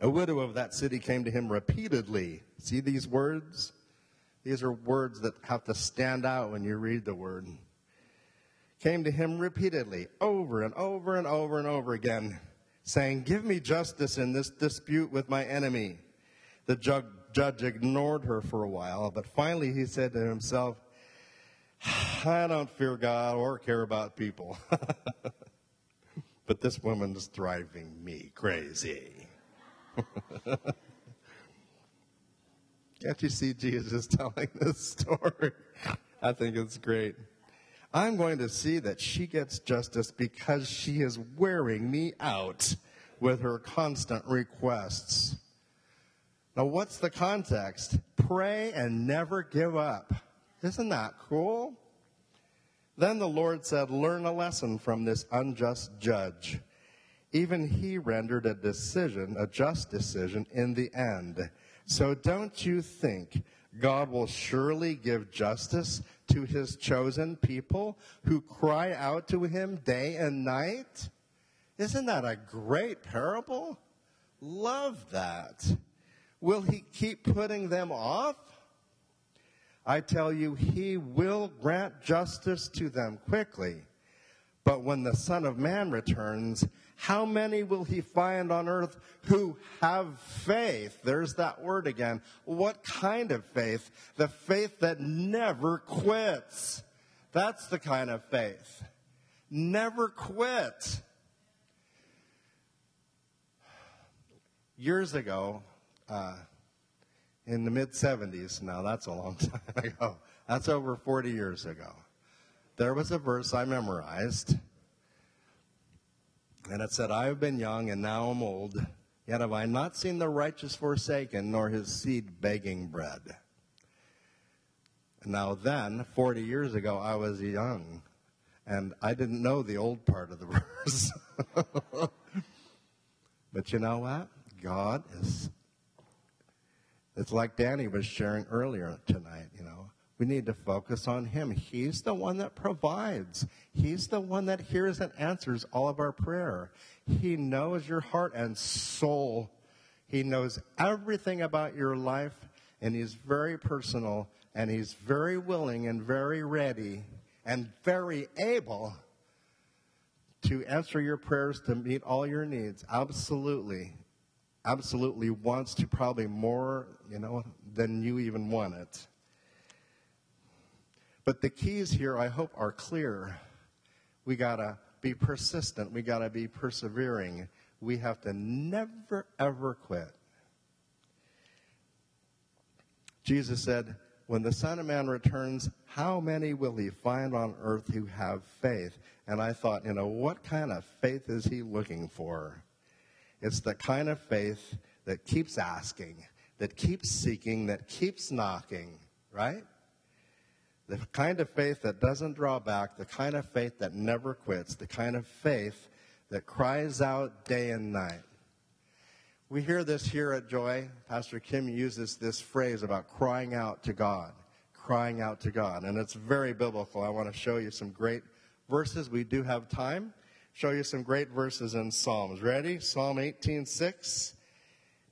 a 0.00 0.08
widow 0.08 0.40
of 0.40 0.54
that 0.54 0.74
city 0.74 0.98
came 0.98 1.24
to 1.24 1.30
him 1.30 1.50
repeatedly. 1.50 2.42
See 2.58 2.80
these 2.80 3.06
words? 3.06 3.72
These 4.42 4.62
are 4.62 4.72
words 4.72 5.20
that 5.20 5.34
have 5.42 5.64
to 5.64 5.74
stand 5.74 6.24
out 6.24 6.50
when 6.50 6.64
you 6.64 6.76
read 6.76 7.04
the 7.04 7.14
word. 7.14 7.46
Came 8.80 9.04
to 9.04 9.10
him 9.10 9.38
repeatedly, 9.38 10.08
over 10.20 10.62
and 10.62 10.72
over 10.74 11.16
and 11.16 11.26
over 11.26 11.58
and 11.58 11.68
over 11.68 11.92
again, 11.92 12.40
saying, 12.82 13.24
Give 13.24 13.44
me 13.44 13.60
justice 13.60 14.16
in 14.16 14.32
this 14.32 14.48
dispute 14.48 15.12
with 15.12 15.28
my 15.28 15.44
enemy. 15.44 15.98
The 16.64 16.76
judge 17.32 17.62
ignored 17.62 18.24
her 18.24 18.40
for 18.40 18.64
a 18.64 18.68
while, 18.68 19.10
but 19.10 19.26
finally 19.26 19.72
he 19.72 19.84
said 19.84 20.14
to 20.14 20.20
himself, 20.20 20.76
I 22.24 22.46
don't 22.46 22.70
fear 22.70 22.96
God 22.96 23.36
or 23.36 23.58
care 23.58 23.82
about 23.82 24.16
people. 24.16 24.56
but 26.46 26.60
this 26.60 26.82
woman 26.82 27.14
is 27.14 27.28
driving 27.28 28.02
me 28.02 28.32
crazy. 28.34 29.28
Can't 33.02 33.22
you 33.22 33.28
see 33.28 33.54
Jesus 33.54 34.06
telling 34.08 34.48
this 34.54 34.78
story? 34.78 35.52
I 36.22 36.32
think 36.32 36.56
it's 36.56 36.76
great. 36.76 37.14
I'm 37.92 38.16
going 38.16 38.38
to 38.38 38.48
see 38.48 38.78
that 38.78 39.00
she 39.00 39.26
gets 39.26 39.58
justice 39.58 40.12
because 40.12 40.68
she 40.68 41.00
is 41.00 41.18
wearing 41.36 41.90
me 41.90 42.12
out 42.20 42.76
with 43.18 43.42
her 43.42 43.58
constant 43.58 44.24
requests. 44.26 45.36
Now, 46.56 46.66
what's 46.66 46.98
the 46.98 47.10
context? 47.10 47.98
Pray 48.16 48.72
and 48.72 49.06
never 49.06 49.42
give 49.42 49.76
up. 49.76 50.12
Isn't 50.62 50.88
that 50.90 51.14
cool? 51.28 51.74
Then 52.96 53.18
the 53.18 53.28
Lord 53.28 53.66
said, 53.66 53.90
Learn 53.90 54.24
a 54.24 54.32
lesson 54.32 54.78
from 54.78 55.04
this 55.04 55.26
unjust 55.32 55.90
judge. 55.98 56.60
Even 57.32 57.66
he 57.66 57.98
rendered 57.98 58.46
a 58.46 58.54
decision, 58.54 59.36
a 59.38 59.46
just 59.46 59.90
decision, 59.90 60.46
in 60.52 60.74
the 60.74 60.92
end. 60.94 61.50
So 61.86 62.14
don't 62.14 62.64
you 62.64 62.82
think 62.82 63.42
God 63.78 64.10
will 64.10 64.26
surely 64.26 64.94
give 64.94 65.30
justice 65.30 66.02
to 66.30 66.44
his 66.44 66.76
chosen 66.76 67.36
people 67.36 67.98
who 68.24 68.40
cry 68.40 68.92
out 68.92 69.28
to 69.28 69.44
him 69.44 69.76
day 69.84 70.16
and 70.16 70.44
night? 70.44 71.08
Isn't 71.78 72.06
that 72.06 72.24
a 72.24 72.36
great 72.36 73.02
parable? 73.02 73.78
Love 74.40 75.04
that. 75.10 75.64
Will 76.40 76.62
he 76.62 76.84
keep 76.92 77.22
putting 77.24 77.68
them 77.68 77.92
off? 77.92 78.36
I 79.86 80.00
tell 80.00 80.32
you, 80.32 80.54
he 80.54 80.96
will 80.96 81.50
grant 81.60 82.00
justice 82.02 82.68
to 82.68 82.88
them 82.88 83.18
quickly. 83.28 83.82
But 84.64 84.82
when 84.82 85.02
the 85.02 85.16
Son 85.16 85.44
of 85.44 85.58
Man 85.58 85.90
returns, 85.90 86.66
how 87.00 87.24
many 87.24 87.62
will 87.62 87.84
he 87.84 88.02
find 88.02 88.52
on 88.52 88.68
earth 88.68 88.94
who 89.24 89.56
have 89.80 90.20
faith? 90.20 90.98
There's 91.02 91.32
that 91.36 91.62
word 91.62 91.86
again. 91.86 92.20
What 92.44 92.84
kind 92.84 93.32
of 93.32 93.42
faith? 93.46 93.90
The 94.16 94.28
faith 94.28 94.80
that 94.80 95.00
never 95.00 95.78
quits. 95.78 96.82
That's 97.32 97.68
the 97.68 97.78
kind 97.78 98.10
of 98.10 98.22
faith. 98.26 98.82
Never 99.50 100.08
quit. 100.08 101.00
Years 104.76 105.14
ago, 105.14 105.62
uh, 106.06 106.36
in 107.46 107.64
the 107.64 107.70
mid 107.70 107.92
70s, 107.92 108.60
now 108.60 108.82
that's 108.82 109.06
a 109.06 109.12
long 109.12 109.36
time 109.74 109.84
ago, 109.84 110.16
that's 110.46 110.68
over 110.68 110.96
40 110.96 111.30
years 111.30 111.64
ago, 111.64 111.94
there 112.76 112.92
was 112.92 113.10
a 113.10 113.18
verse 113.18 113.54
I 113.54 113.64
memorized 113.64 114.54
and 116.70 116.82
it 116.82 116.92
said, 116.92 117.10
I 117.10 117.26
have 117.26 117.40
been 117.40 117.58
young 117.58 117.90
and 117.90 118.00
now 118.00 118.30
I'm 118.30 118.42
old, 118.42 118.74
yet 119.26 119.40
have 119.40 119.52
I 119.52 119.66
not 119.66 119.96
seen 119.96 120.18
the 120.18 120.28
righteous 120.28 120.74
forsaken, 120.74 121.50
nor 121.50 121.68
his 121.68 121.88
seed 121.88 122.40
begging 122.40 122.86
bread. 122.86 123.20
Now, 125.24 125.54
then, 125.54 126.06
40 126.14 126.42
years 126.42 126.74
ago, 126.74 126.96
I 126.96 127.14
was 127.14 127.42
young, 127.42 128.02
and 128.66 128.94
I 129.02 129.12
didn't 129.12 129.42
know 129.42 129.62
the 129.62 129.76
old 129.76 130.06
part 130.06 130.30
of 130.30 130.40
the 130.40 130.46
verse. 130.86 131.12
but 133.52 133.72
you 133.72 133.80
know 133.80 133.98
what? 133.98 134.28
God 134.62 135.02
is, 135.20 135.50
it's 137.16 137.32
like 137.32 137.56
Danny 137.56 137.88
was 137.88 138.06
sharing 138.06 138.46
earlier 138.50 138.98
tonight, 139.06 139.48
you 139.56 139.64
know. 139.64 139.90
We 140.20 140.26
need 140.26 140.44
to 140.46 140.52
focus 140.52 141.08
on 141.08 141.24
Him. 141.24 141.50
He's 141.50 142.02
the 142.02 142.12
one 142.12 142.36
that 142.36 142.54
provides. 142.54 143.46
He's 143.72 144.06
the 144.06 144.20
one 144.20 144.44
that 144.46 144.60
hears 144.60 145.00
and 145.00 145.10
answers 145.18 145.64
all 145.72 145.88
of 145.88 145.98
our 145.98 146.12
prayer. 146.12 146.70
He 147.22 147.38
knows 147.38 147.88
your 147.88 148.00
heart 148.00 148.34
and 148.34 148.54
soul. 148.54 149.48
He 150.06 150.22
knows 150.22 150.60
everything 150.78 151.40
about 151.40 151.74
your 151.74 151.96
life, 151.96 152.34
and 152.82 152.94
He's 152.94 153.14
very 153.14 153.56
personal, 153.58 154.28
and 154.54 154.70
He's 154.70 154.92
very 154.92 155.38
willing 155.38 155.88
and 155.88 156.02
very 156.02 156.42
ready 156.42 157.02
and 157.46 157.72
very 157.82 158.28
able 158.36 158.92
to 160.42 160.66
answer 160.66 161.00
your 161.00 161.16
prayers 161.16 161.62
to 161.62 161.74
meet 161.74 162.02
all 162.02 162.26
your 162.26 162.44
needs. 162.44 162.84
Absolutely. 162.92 163.94
Absolutely 164.66 165.30
wants 165.30 165.74
to 165.76 165.86
probably 165.86 166.26
more, 166.26 166.88
you 167.10 167.18
know, 167.18 167.42
than 167.74 168.02
you 168.02 168.18
even 168.18 168.50
want 168.50 168.74
it. 168.74 169.06
But 171.30 171.40
the 171.40 171.48
keys 171.48 171.92
here, 171.92 172.18
I 172.18 172.26
hope, 172.26 172.50
are 172.56 172.72
clear. 172.72 173.38
We 174.24 174.34
got 174.34 174.56
to 174.56 174.76
be 175.00 175.14
persistent. 175.14 175.92
We 175.92 176.02
got 176.02 176.18
to 176.18 176.28
be 176.28 176.48
persevering. 176.48 177.46
We 177.80 177.98
have 177.98 178.20
to 178.22 178.32
never, 178.32 179.26
ever 179.38 179.74
quit. 179.74 180.10
Jesus 183.22 183.62
said, 183.62 183.94
When 184.26 184.42
the 184.42 184.50
Son 184.50 184.80
of 184.80 184.86
Man 184.86 185.06
returns, 185.06 185.70
how 185.86 186.18
many 186.18 186.52
will 186.52 186.74
he 186.74 186.90
find 186.90 187.32
on 187.32 187.54
earth 187.62 187.86
who 187.94 188.06
have 188.06 188.42
faith? 188.60 188.98
And 189.28 189.40
I 189.40 189.52
thought, 189.52 189.84
you 189.84 189.94
know, 189.94 190.08
what 190.08 190.42
kind 190.42 190.72
of 190.72 190.84
faith 191.00 191.30
is 191.30 191.44
he 191.44 191.62
looking 191.62 192.08
for? 192.08 192.60
It's 193.40 193.60
the 193.60 193.76
kind 193.76 194.08
of 194.08 194.18
faith 194.18 194.76
that 195.04 195.24
keeps 195.24 195.58
asking, 195.58 196.26
that 196.58 196.74
keeps 196.74 197.08
seeking, 197.08 197.66
that 197.66 197.86
keeps 197.86 198.32
knocking, 198.32 198.98
right? 199.30 199.62
The 200.90 201.06
kind 201.12 201.38
of 201.38 201.48
faith 201.50 201.82
that 201.82 202.00
doesn't 202.00 202.34
draw 202.34 202.58
back, 202.58 202.96
the 202.96 203.04
kind 203.04 203.36
of 203.36 203.48
faith 203.50 203.78
that 203.78 203.94
never 203.94 204.34
quits, 204.34 204.74
the 204.74 204.88
kind 204.88 205.14
of 205.14 205.24
faith 205.24 205.88
that 206.30 206.46
cries 206.46 207.00
out 207.00 207.44
day 207.44 207.70
and 207.70 207.92
night. 207.92 208.22
We 209.48 209.62
hear 209.62 209.84
this 209.84 210.04
here 210.04 210.32
at 210.32 210.48
Joy. 210.48 210.88
Pastor 211.08 211.38
Kim 211.38 211.68
uses 211.68 212.16
this 212.16 212.40
phrase 212.40 212.82
about 212.82 213.08
crying 213.08 213.54
out 213.54 213.84
to 213.84 213.92
God, 213.92 214.32
crying 214.74 215.20
out 215.20 215.40
to 215.42 215.52
God, 215.52 215.84
and 215.84 215.96
it's 215.96 216.14
very 216.14 216.52
biblical. 216.52 217.02
I 217.02 217.08
want 217.08 217.32
to 217.32 217.38
show 217.38 217.58
you 217.58 217.70
some 217.70 217.90
great 217.90 218.22
verses. 218.68 219.08
We 219.10 219.22
do 219.22 219.44
have 219.44 219.68
time. 219.68 220.12
Show 220.52 220.70
you 220.70 220.82
some 220.82 221.04
great 221.04 221.28
verses 221.30 221.74
in 221.74 221.92
Psalms. 221.92 222.42
Ready? 222.42 222.80
Psalm 222.80 223.18
18:6. 223.18 224.34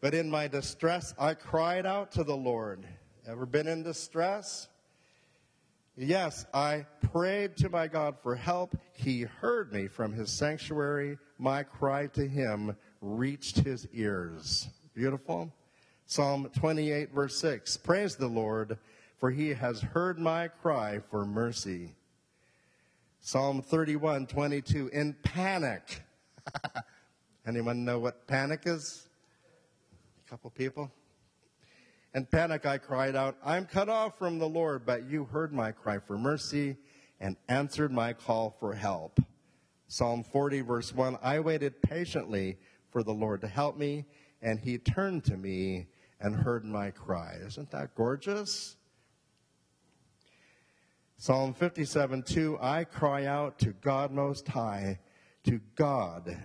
But 0.00 0.14
in 0.14 0.28
my 0.28 0.48
distress 0.48 1.14
I 1.18 1.34
cried 1.34 1.86
out 1.86 2.10
to 2.12 2.24
the 2.24 2.36
Lord. 2.36 2.84
Ever 3.28 3.46
been 3.46 3.68
in 3.68 3.84
distress? 3.84 4.68
Yes, 6.00 6.46
I 6.54 6.86
prayed 7.12 7.56
to 7.56 7.68
my 7.68 7.88
God 7.88 8.14
for 8.22 8.36
help. 8.36 8.76
He 8.92 9.22
heard 9.22 9.72
me 9.72 9.88
from 9.88 10.12
his 10.12 10.30
sanctuary. 10.30 11.18
My 11.38 11.64
cry 11.64 12.06
to 12.08 12.24
him 12.24 12.76
reached 13.00 13.58
his 13.58 13.88
ears. 13.92 14.68
Beautiful. 14.94 15.52
Psalm 16.06 16.48
28, 16.54 17.12
verse 17.12 17.36
6. 17.40 17.78
Praise 17.78 18.14
the 18.14 18.28
Lord, 18.28 18.78
for 19.16 19.32
he 19.32 19.48
has 19.48 19.80
heard 19.80 20.20
my 20.20 20.46
cry 20.46 21.00
for 21.10 21.24
mercy. 21.24 21.96
Psalm 23.20 23.60
31, 23.60 24.28
22. 24.28 24.90
In 24.92 25.14
panic. 25.24 26.02
Anyone 27.44 27.84
know 27.84 27.98
what 27.98 28.24
panic 28.28 28.62
is? 28.66 29.08
A 30.24 30.30
couple 30.30 30.50
people. 30.50 30.92
In 32.14 32.24
panic, 32.26 32.64
I 32.64 32.78
cried 32.78 33.14
out, 33.14 33.36
I'm 33.44 33.66
cut 33.66 33.88
off 33.88 34.18
from 34.18 34.38
the 34.38 34.48
Lord, 34.48 34.86
but 34.86 35.08
you 35.08 35.24
heard 35.24 35.52
my 35.52 35.72
cry 35.72 35.98
for 35.98 36.16
mercy 36.16 36.76
and 37.20 37.36
answered 37.48 37.92
my 37.92 38.12
call 38.12 38.56
for 38.58 38.74
help. 38.74 39.20
Psalm 39.88 40.22
40, 40.22 40.62
verse 40.62 40.94
1 40.94 41.18
I 41.22 41.40
waited 41.40 41.82
patiently 41.82 42.58
for 42.90 43.02
the 43.02 43.12
Lord 43.12 43.40
to 43.42 43.48
help 43.48 43.76
me, 43.76 44.06
and 44.40 44.58
he 44.58 44.78
turned 44.78 45.24
to 45.24 45.36
me 45.36 45.86
and 46.20 46.34
heard 46.34 46.64
my 46.64 46.90
cry. 46.90 47.36
Isn't 47.44 47.70
that 47.72 47.94
gorgeous? 47.94 48.76
Psalm 51.18 51.52
57, 51.52 52.22
2 52.22 52.58
I 52.60 52.84
cry 52.84 53.26
out 53.26 53.58
to 53.58 53.72
God 53.72 54.12
Most 54.12 54.48
High, 54.48 54.98
to 55.44 55.60
God 55.74 56.38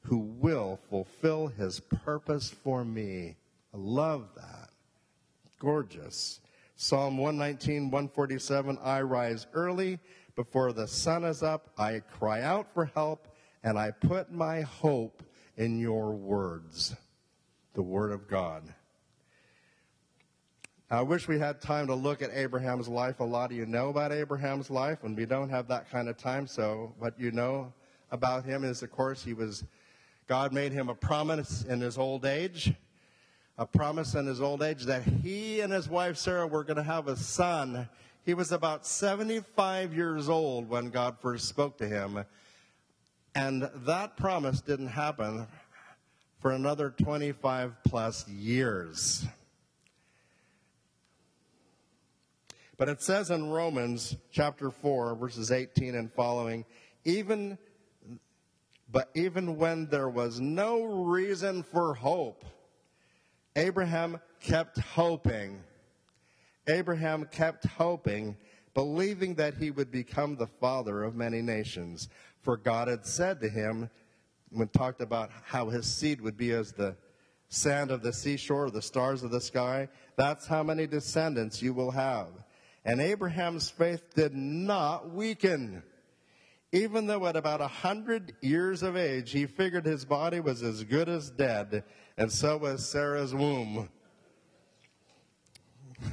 who 0.00 0.18
will 0.18 0.78
fulfill 0.88 1.48
his 1.48 1.80
purpose 1.80 2.54
for 2.62 2.84
me. 2.84 3.36
I 3.74 3.76
love 3.76 4.28
that. 4.36 4.65
Gorgeous. 5.58 6.40
Psalm 6.76 7.16
119, 7.16 7.90
147 7.90 8.78
I 8.82 9.00
rise 9.00 9.46
early 9.54 9.98
before 10.34 10.74
the 10.74 10.86
sun 10.86 11.24
is 11.24 11.42
up. 11.42 11.70
I 11.78 12.00
cry 12.00 12.42
out 12.42 12.74
for 12.74 12.84
help, 12.84 13.28
and 13.64 13.78
I 13.78 13.90
put 13.90 14.30
my 14.30 14.60
hope 14.60 15.22
in 15.56 15.78
your 15.78 16.12
words, 16.12 16.94
the 17.72 17.82
word 17.82 18.12
of 18.12 18.28
God. 18.28 18.62
I 20.90 21.00
wish 21.00 21.26
we 21.26 21.38
had 21.38 21.62
time 21.62 21.86
to 21.86 21.94
look 21.94 22.20
at 22.20 22.30
Abraham's 22.34 22.86
life. 22.86 23.20
A 23.20 23.24
lot 23.24 23.50
of 23.50 23.56
you 23.56 23.64
know 23.64 23.88
about 23.88 24.12
Abraham's 24.12 24.68
life, 24.68 25.02
and 25.02 25.16
we 25.16 25.24
don't 25.24 25.48
have 25.48 25.66
that 25.68 25.90
kind 25.90 26.08
of 26.10 26.18
time. 26.18 26.46
So, 26.46 26.94
what 26.98 27.18
you 27.18 27.30
know 27.30 27.72
about 28.10 28.44
him 28.44 28.62
is, 28.62 28.82
of 28.82 28.92
course, 28.92 29.24
he 29.24 29.32
was, 29.32 29.64
God 30.28 30.52
made 30.52 30.72
him 30.72 30.90
a 30.90 30.94
promise 30.94 31.64
in 31.64 31.80
his 31.80 31.96
old 31.96 32.26
age 32.26 32.74
a 33.58 33.66
promise 33.66 34.14
in 34.14 34.26
his 34.26 34.40
old 34.40 34.62
age 34.62 34.84
that 34.84 35.02
he 35.02 35.60
and 35.60 35.72
his 35.72 35.88
wife 35.88 36.16
Sarah 36.16 36.46
were 36.46 36.64
going 36.64 36.76
to 36.76 36.82
have 36.82 37.08
a 37.08 37.16
son. 37.16 37.88
He 38.24 38.34
was 38.34 38.52
about 38.52 38.86
75 38.86 39.94
years 39.94 40.28
old 40.28 40.68
when 40.68 40.90
God 40.90 41.16
first 41.20 41.48
spoke 41.48 41.78
to 41.78 41.88
him. 41.88 42.24
And 43.34 43.68
that 43.74 44.16
promise 44.16 44.60
didn't 44.60 44.88
happen 44.88 45.46
for 46.40 46.52
another 46.52 46.90
25 46.90 47.82
plus 47.84 48.28
years. 48.28 49.26
But 52.76 52.90
it 52.90 53.00
says 53.00 53.30
in 53.30 53.50
Romans 53.50 54.16
chapter 54.30 54.70
4, 54.70 55.14
verses 55.14 55.50
18 55.50 55.94
and 55.94 56.12
following, 56.12 56.66
even 57.04 57.56
but 58.88 59.10
even 59.14 59.56
when 59.56 59.88
there 59.88 60.08
was 60.08 60.40
no 60.40 60.84
reason 60.84 61.62
for 61.62 61.94
hope, 61.94 62.44
Abraham 63.56 64.20
kept 64.38 64.78
hoping. 64.78 65.64
Abraham 66.68 67.24
kept 67.24 67.64
hoping, 67.66 68.36
believing 68.74 69.34
that 69.36 69.54
he 69.54 69.70
would 69.70 69.90
become 69.90 70.36
the 70.36 70.46
father 70.46 71.02
of 71.02 71.16
many 71.16 71.40
nations. 71.40 72.08
For 72.42 72.58
God 72.58 72.88
had 72.88 73.06
said 73.06 73.40
to 73.40 73.48
him, 73.48 73.88
when 74.50 74.68
talked 74.68 75.00
about 75.00 75.30
how 75.44 75.70
his 75.70 75.86
seed 75.86 76.20
would 76.20 76.36
be 76.36 76.52
as 76.52 76.72
the 76.72 76.96
sand 77.48 77.90
of 77.90 78.02
the 78.02 78.12
seashore, 78.12 78.70
the 78.70 78.82
stars 78.82 79.22
of 79.22 79.30
the 79.30 79.40
sky, 79.40 79.88
that's 80.16 80.46
how 80.46 80.62
many 80.62 80.86
descendants 80.86 81.62
you 81.62 81.72
will 81.72 81.90
have. 81.90 82.28
And 82.84 83.00
Abraham's 83.00 83.70
faith 83.70 84.14
did 84.14 84.34
not 84.34 85.10
weaken. 85.10 85.82
Even 86.72 87.06
though 87.06 87.26
at 87.26 87.36
about 87.36 87.60
a 87.60 87.68
hundred 87.68 88.34
years 88.40 88.82
of 88.82 88.96
age, 88.96 89.30
he 89.30 89.46
figured 89.46 89.86
his 89.86 90.04
body 90.04 90.40
was 90.40 90.62
as 90.62 90.82
good 90.84 91.08
as 91.08 91.30
dead, 91.30 91.84
and 92.18 92.30
so 92.30 92.56
was 92.56 92.86
Sarah's 92.86 93.34
womb. 93.34 93.88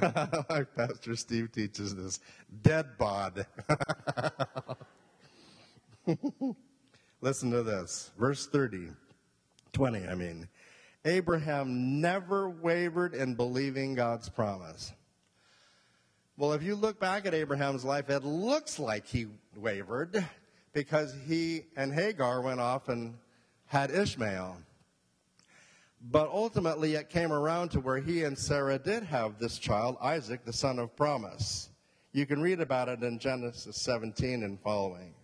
like 0.48 0.74
Pastor 0.74 1.16
Steve 1.16 1.52
teaches 1.52 1.94
this 1.94 2.20
dead 2.62 2.96
bod. 2.98 3.46
Listen 7.20 7.50
to 7.50 7.62
this. 7.62 8.12
Verse 8.18 8.46
30, 8.46 8.88
20, 9.72 10.08
I 10.08 10.14
mean. 10.14 10.48
Abraham 11.04 12.00
never 12.00 12.48
wavered 12.48 13.14
in 13.14 13.34
believing 13.34 13.94
God's 13.94 14.30
promise. 14.30 14.92
Well, 16.38 16.54
if 16.54 16.62
you 16.62 16.76
look 16.76 16.98
back 16.98 17.26
at 17.26 17.34
Abraham's 17.34 17.84
life, 17.84 18.08
it 18.08 18.24
looks 18.24 18.78
like 18.78 19.06
he 19.06 19.26
wavered 19.54 20.24
because 20.74 21.14
he 21.26 21.62
and 21.76 21.94
Hagar 21.94 22.42
went 22.42 22.60
off 22.60 22.88
and 22.88 23.14
had 23.66 23.90
Ishmael. 23.90 24.58
But 26.10 26.28
ultimately, 26.28 26.96
it 26.96 27.08
came 27.08 27.32
around 27.32 27.70
to 27.70 27.80
where 27.80 27.98
he 27.98 28.24
and 28.24 28.36
Sarah 28.36 28.78
did 28.78 29.04
have 29.04 29.38
this 29.38 29.58
child, 29.58 29.96
Isaac, 30.02 30.44
the 30.44 30.52
son 30.52 30.78
of 30.78 30.94
promise. 30.94 31.70
You 32.12 32.26
can 32.26 32.42
read 32.42 32.60
about 32.60 32.88
it 32.88 33.02
in 33.02 33.18
Genesis 33.18 33.80
17 33.80 34.42
and 34.42 34.60
following. 34.60 35.14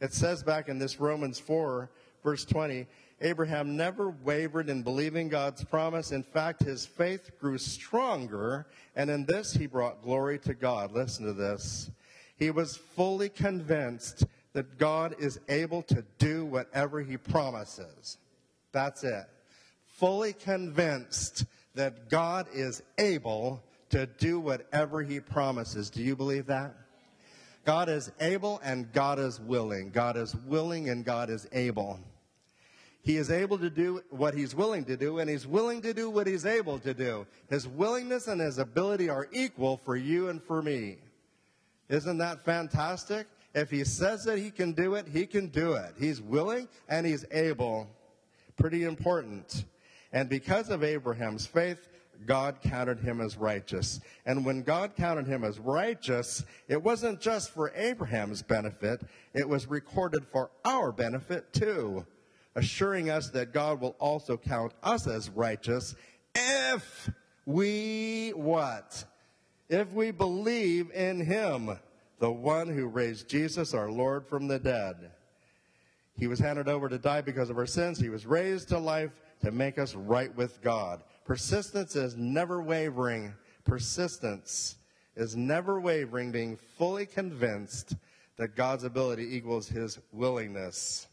It 0.00 0.12
says 0.12 0.42
back 0.44 0.68
in 0.68 0.78
this 0.78 1.00
Romans 1.00 1.40
4, 1.40 1.90
verse 2.22 2.44
20, 2.44 2.86
Abraham 3.22 3.76
never 3.76 4.10
wavered 4.10 4.68
in 4.68 4.82
believing 4.82 5.28
God's 5.28 5.64
promise. 5.64 6.12
In 6.12 6.22
fact, 6.22 6.62
his 6.62 6.84
faith 6.84 7.30
grew 7.40 7.58
stronger, 7.58 8.66
and 8.94 9.10
in 9.10 9.24
this 9.24 9.54
he 9.54 9.66
brought 9.66 10.02
glory 10.02 10.38
to 10.40 10.54
God. 10.54 10.92
Listen 10.92 11.24
to 11.24 11.32
this. 11.32 11.90
He 12.36 12.50
was 12.50 12.76
fully 12.76 13.30
convinced 13.30 14.24
that 14.56 14.78
God 14.78 15.14
is 15.18 15.38
able 15.50 15.82
to 15.82 16.02
do 16.18 16.46
whatever 16.46 17.02
he 17.02 17.18
promises. 17.18 18.16
That's 18.72 19.04
it 19.04 19.26
fully 19.96 20.34
convinced 20.34 21.44
that 21.74 22.08
God 22.08 22.46
is 22.52 22.82
able 22.98 23.62
to 23.90 24.06
do 24.06 24.38
whatever 24.38 25.02
he 25.02 25.20
promises. 25.20 25.90
Do 25.90 26.02
you 26.02 26.14
believe 26.14 26.46
that? 26.46 26.74
God 27.64 27.88
is 27.88 28.12
able 28.20 28.60
and 28.62 28.92
God 28.92 29.18
is 29.18 29.40
willing. 29.40 29.90
God 29.90 30.16
is 30.16 30.34
willing 30.46 30.90
and 30.90 31.04
God 31.04 31.30
is 31.30 31.48
able. 31.52 31.98
He 33.02 33.16
is 33.16 33.30
able 33.30 33.58
to 33.58 33.70
do 33.70 34.02
what 34.10 34.34
he's 34.34 34.54
willing 34.54 34.84
to 34.86 34.96
do, 34.96 35.20
and 35.20 35.30
he's 35.30 35.46
willing 35.46 35.80
to 35.82 35.94
do 35.94 36.10
what 36.10 36.26
he's 36.26 36.44
able 36.44 36.80
to 36.80 36.92
do. 36.92 37.24
His 37.48 37.68
willingness 37.68 38.26
and 38.26 38.40
his 38.40 38.58
ability 38.58 39.08
are 39.08 39.28
equal 39.32 39.76
for 39.76 39.96
you 39.96 40.28
and 40.28 40.42
for 40.42 40.60
me. 40.60 40.96
Isn't 41.88 42.18
that 42.18 42.44
fantastic? 42.44 43.28
If 43.56 43.70
he 43.70 43.84
says 43.84 44.24
that 44.24 44.38
he 44.38 44.50
can 44.50 44.72
do 44.72 44.96
it, 44.96 45.08
he 45.08 45.26
can 45.26 45.48
do 45.48 45.72
it. 45.72 45.94
He's 45.98 46.20
willing 46.20 46.68
and 46.90 47.06
he's 47.06 47.24
able. 47.30 47.88
Pretty 48.58 48.84
important. 48.84 49.64
And 50.12 50.28
because 50.28 50.68
of 50.68 50.84
Abraham's 50.84 51.46
faith, 51.46 51.88
God 52.26 52.60
counted 52.60 53.00
him 53.00 53.18
as 53.22 53.38
righteous. 53.38 54.00
And 54.26 54.44
when 54.44 54.62
God 54.62 54.94
counted 54.94 55.26
him 55.26 55.42
as 55.42 55.58
righteous, 55.58 56.44
it 56.68 56.82
wasn't 56.82 57.18
just 57.18 57.54
for 57.54 57.72
Abraham's 57.74 58.42
benefit, 58.42 59.00
it 59.32 59.48
was 59.48 59.66
recorded 59.66 60.26
for 60.30 60.50
our 60.66 60.92
benefit 60.92 61.50
too, 61.54 62.04
assuring 62.56 63.08
us 63.08 63.30
that 63.30 63.54
God 63.54 63.80
will 63.80 63.96
also 63.98 64.36
count 64.36 64.72
us 64.82 65.06
as 65.06 65.30
righteous 65.30 65.94
if 66.34 67.08
we 67.46 68.32
what? 68.36 69.02
If 69.70 69.92
we 69.92 70.10
believe 70.10 70.90
in 70.90 71.24
him, 71.24 71.78
the 72.18 72.30
one 72.30 72.68
who 72.68 72.86
raised 72.86 73.28
Jesus 73.28 73.74
our 73.74 73.90
Lord 73.90 74.26
from 74.26 74.48
the 74.48 74.58
dead. 74.58 75.12
He 76.18 76.26
was 76.26 76.38
handed 76.38 76.68
over 76.68 76.88
to 76.88 76.98
die 76.98 77.20
because 77.20 77.50
of 77.50 77.58
our 77.58 77.66
sins. 77.66 77.98
He 77.98 78.08
was 78.08 78.24
raised 78.24 78.68
to 78.70 78.78
life 78.78 79.10
to 79.42 79.50
make 79.50 79.78
us 79.78 79.94
right 79.94 80.34
with 80.34 80.62
God. 80.62 81.02
Persistence 81.24 81.94
is 81.94 82.16
never 82.16 82.62
wavering. 82.62 83.34
Persistence 83.64 84.76
is 85.14 85.36
never 85.36 85.80
wavering, 85.80 86.32
being 86.32 86.56
fully 86.78 87.04
convinced 87.04 87.96
that 88.36 88.56
God's 88.56 88.84
ability 88.84 89.36
equals 89.36 89.68
his 89.68 89.98
willingness. 90.12 91.08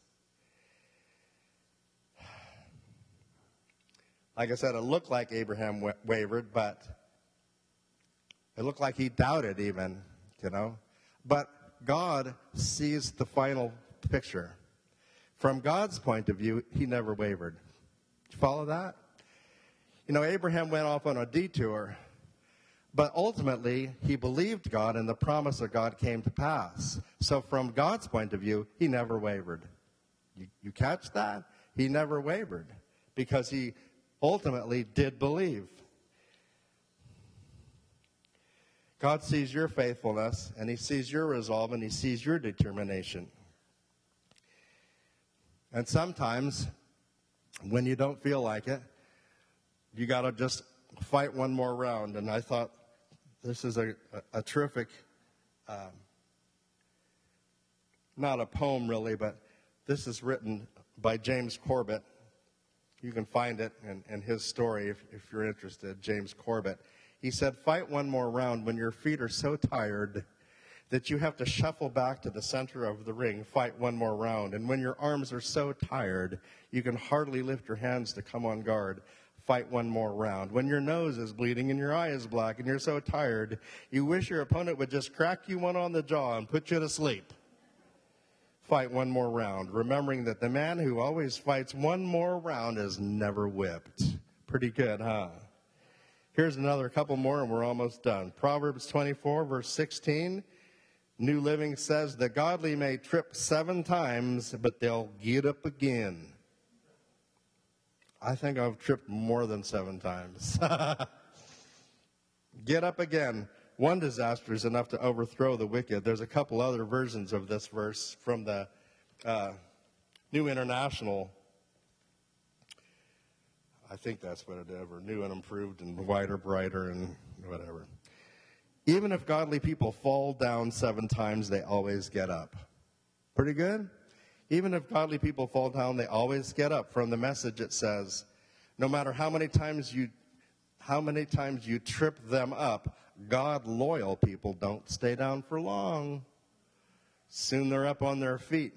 like 4.38 4.52
I 4.52 4.56
said, 4.56 4.76
it 4.76 4.82
looked 4.82 5.10
like 5.10 5.32
Abraham 5.32 5.82
wa- 5.82 5.94
wavered, 6.06 6.52
but 6.54 6.82
it 8.58 8.64
looked 8.64 8.80
like 8.80 8.98
he 8.98 9.10
doubted 9.10 9.60
even, 9.60 10.02
you 10.42 10.50
know. 10.50 10.78
But 11.26 11.50
God 11.86 12.34
sees 12.54 13.12
the 13.12 13.26
final 13.26 13.72
picture. 14.10 14.56
From 15.38 15.60
God's 15.60 16.00
point 16.00 16.30
of 16.30 16.38
view, 16.38 16.64
he 16.78 16.86
never 16.86 17.14
wavered. 17.14 17.58
You 18.32 18.38
follow 18.38 18.66
that? 18.66 18.96
You 20.08 20.14
know, 20.14 20.24
Abraham 20.24 20.70
went 20.70 20.86
off 20.86 21.06
on 21.06 21.18
a 21.18 21.26
detour, 21.26 21.96
but 22.94 23.12
ultimately 23.16 23.92
he 24.06 24.16
believed 24.16 24.70
God 24.70 24.96
and 24.96 25.08
the 25.08 25.16
promise 25.16 25.62
of 25.62 25.72
God 25.72 25.98
came 25.98 26.22
to 26.22 26.30
pass. 26.30 27.00
So, 27.22 27.42
from 27.42 27.72
God's 27.72 28.08
point 28.08 28.34
of 28.34 28.42
view, 28.42 28.68
he 28.78 28.88
never 28.88 29.18
wavered. 29.18 29.64
You, 30.38 30.48
you 30.62 30.72
catch 30.72 31.12
that? 31.12 31.44
He 31.76 31.88
never 31.88 32.20
wavered 32.20 32.68
because 33.16 33.50
he 33.50 33.74
ultimately 34.22 34.84
did 34.84 35.20
believe. 35.20 35.68
God 39.04 39.22
sees 39.22 39.54
your 39.54 39.68
faithfulness 39.68 40.54
and 40.58 40.70
he 40.70 40.78
sees 40.78 41.12
your 41.12 41.26
resolve 41.26 41.74
and 41.74 41.84
he 41.84 41.90
sees 41.90 42.26
your 42.26 42.40
determination. 42.40 43.28
And 45.74 45.86
sometimes, 45.86 46.68
when 47.68 47.86
you 47.86 47.98
don't 47.98 48.18
feel 48.24 48.42
like 48.42 48.70
it, 48.70 48.82
you 49.94 50.06
got 50.06 50.22
to 50.22 50.32
just 50.32 50.64
fight 51.02 51.34
one 51.34 51.52
more 51.52 51.76
round. 51.76 52.16
And 52.16 52.32
I 52.32 52.40
thought 52.40 52.72
this 53.44 53.66
is 53.66 53.76
a, 53.76 53.90
a, 54.14 54.40
a 54.40 54.42
terrific, 54.42 54.88
um, 55.68 55.92
not 58.16 58.40
a 58.40 58.46
poem 58.46 58.90
really, 58.90 59.18
but 59.18 59.36
this 59.86 60.08
is 60.08 60.24
written 60.24 60.66
by 61.02 61.18
James 61.18 61.58
Corbett. 61.58 62.04
You 63.02 63.12
can 63.12 63.26
find 63.26 63.60
it 63.60 63.74
in, 63.86 64.02
in 64.08 64.22
his 64.22 64.46
story 64.46 64.88
if, 64.88 65.04
if 65.12 65.28
you're 65.30 65.46
interested, 65.46 66.02
James 66.02 66.34
Corbett. 66.34 66.80
He 67.24 67.32
said, 67.32 67.58
Fight 67.58 67.90
one 67.90 68.10
more 68.10 68.30
round 68.30 68.66
when 68.66 68.76
your 68.76 68.92
feet 68.92 69.22
are 69.22 69.30
so 69.30 69.56
tired 69.56 70.26
that 70.90 71.10
you 71.10 71.18
have 71.18 71.38
to 71.38 71.46
shuffle 71.46 71.90
back 71.90 72.22
to 72.22 72.30
the 72.30 72.42
center 72.42 72.84
of 72.84 73.06
the 73.06 73.14
ring, 73.14 73.46
fight 73.46 73.80
one 73.80 73.96
more 73.96 74.18
round. 74.18 74.54
And 74.54 74.68
when 74.68 74.82
your 74.82 74.98
arms 75.00 75.32
are 75.32 75.40
so 75.40 75.72
tired, 75.72 76.42
you 76.72 76.84
can 76.84 76.98
hardly 76.98 77.42
lift 77.42 77.70
your 77.70 77.78
hands 77.78 78.12
to 78.14 78.22
come 78.22 78.46
on 78.46 78.62
guard, 78.62 79.04
fight 79.48 79.72
one 79.72 79.90
more 79.90 80.14
round. 80.14 80.52
When 80.52 80.68
your 80.68 80.82
nose 80.82 81.18
is 81.18 81.32
bleeding 81.32 81.72
and 81.72 81.80
your 81.80 81.96
eye 81.96 82.10
is 82.10 82.28
black 82.28 82.60
and 82.60 82.68
you're 82.68 82.78
so 82.78 83.00
tired, 83.00 83.58
you 83.90 84.04
wish 84.04 84.30
your 84.30 84.42
opponent 84.42 84.78
would 84.78 84.92
just 84.92 85.16
crack 85.16 85.48
you 85.48 85.58
one 85.58 85.78
on 85.78 85.94
the 85.94 86.04
jaw 86.04 86.38
and 86.38 86.48
put 86.48 86.70
you 86.72 86.80
to 86.80 86.90
sleep 86.90 87.32
fight 88.64 88.90
one 88.90 89.10
more 89.10 89.30
round, 89.30 89.70
remembering 89.72 90.24
that 90.24 90.40
the 90.40 90.50
man 90.50 90.80
who 90.80 91.00
always 91.00 91.38
fights 91.38 91.76
one 91.76 92.04
more 92.04 92.40
round 92.40 92.78
is 92.78 92.98
never 92.98 93.48
whipped. 93.48 94.16
Pretty 94.48 94.72
good, 94.72 95.02
huh? 95.02 95.28
Here's 96.34 96.58
another 96.58 96.90
couple 96.90 97.16
more, 97.16 97.42
and 97.42 97.50
we're 97.50 97.64
almost 97.64 98.04
done. 98.04 98.34
Proverbs 98.36 98.88
24, 98.88 99.46
verse 99.46 99.70
16. 99.70 100.44
New 101.20 101.40
Living 101.40 101.76
says, 101.76 102.18
The 102.18 102.30
godly 102.30 102.76
may 102.76 102.98
trip 102.98 103.36
seven 103.36 103.84
times, 103.84 104.56
but 104.60 104.80
they'll 104.80 105.10
get 105.22 105.46
up 105.46 105.66
again. 105.66 106.34
I 108.22 108.36
think 108.36 108.58
I've 108.58 108.80
tripped 108.80 109.08
more 109.08 109.46
than 109.46 109.64
seven 109.64 110.00
times. 110.00 110.58
get 112.66 112.84
up 112.84 113.00
again 113.00 113.48
one 113.78 114.00
disaster 114.00 114.54
is 114.54 114.66
enough 114.66 114.88
to 114.90 115.02
overthrow 115.02 115.58
the 115.58 115.66
wicked. 115.66 116.04
There's 116.04 116.22
a 116.22 116.28
couple 116.28 116.62
other 116.62 116.86
versions 116.86 117.34
of 117.34 117.48
this 117.48 117.68
verse 117.68 118.16
from 118.22 118.44
the 118.44 118.68
uh, 119.26 119.54
New 120.32 120.48
International. 120.48 121.32
I 123.94 123.96
think 123.96 124.22
that's 124.22 124.48
what 124.48 124.58
it 124.58 124.66
ever 124.72 125.02
new 125.02 125.22
and 125.22 125.32
improved 125.32 125.82
and 125.82 125.96
wider, 126.08 126.36
brighter, 126.36 126.90
and 126.90 127.16
whatever. 127.46 127.86
Even 128.88 129.12
if 129.12 129.24
godly 129.24 129.60
people 129.60 129.92
fall 129.92 130.34
down 130.34 130.72
seven 130.72 131.08
times, 131.08 131.48
they 131.48 131.62
always 131.62 132.10
get 132.10 132.32
up. 132.32 132.56
Pretty 133.36 133.54
good? 133.54 133.88
Even 134.50 134.74
if 134.74 134.90
godly 134.90 135.20
people 135.20 135.46
fall 135.46 135.70
down, 135.70 135.96
they 135.96 136.08
always 136.08 136.54
get 136.54 136.72
up. 136.72 136.92
From 136.92 137.12
the 137.12 137.18
message, 137.18 137.62
it 137.62 137.72
says, 137.72 138.26
no 138.80 138.90
matter 138.90 139.14
how 139.14 139.30
many 139.30 139.48
times 139.48 139.94
you 139.94 140.10
how 140.80 141.00
many 141.00 141.24
times 141.24 141.66
you 141.66 141.80
trip 141.80 142.18
them 142.28 142.52
up, 142.52 142.98
God 143.30 143.66
loyal 143.68 144.18
people 144.18 144.54
don't 144.54 144.90
stay 144.90 145.16
down 145.16 145.44
for 145.44 145.62
long. 145.62 146.26
Soon 147.30 147.70
they're 147.70 147.86
up 147.86 148.02
on 148.02 148.20
their 148.20 148.38
feet, 148.40 148.74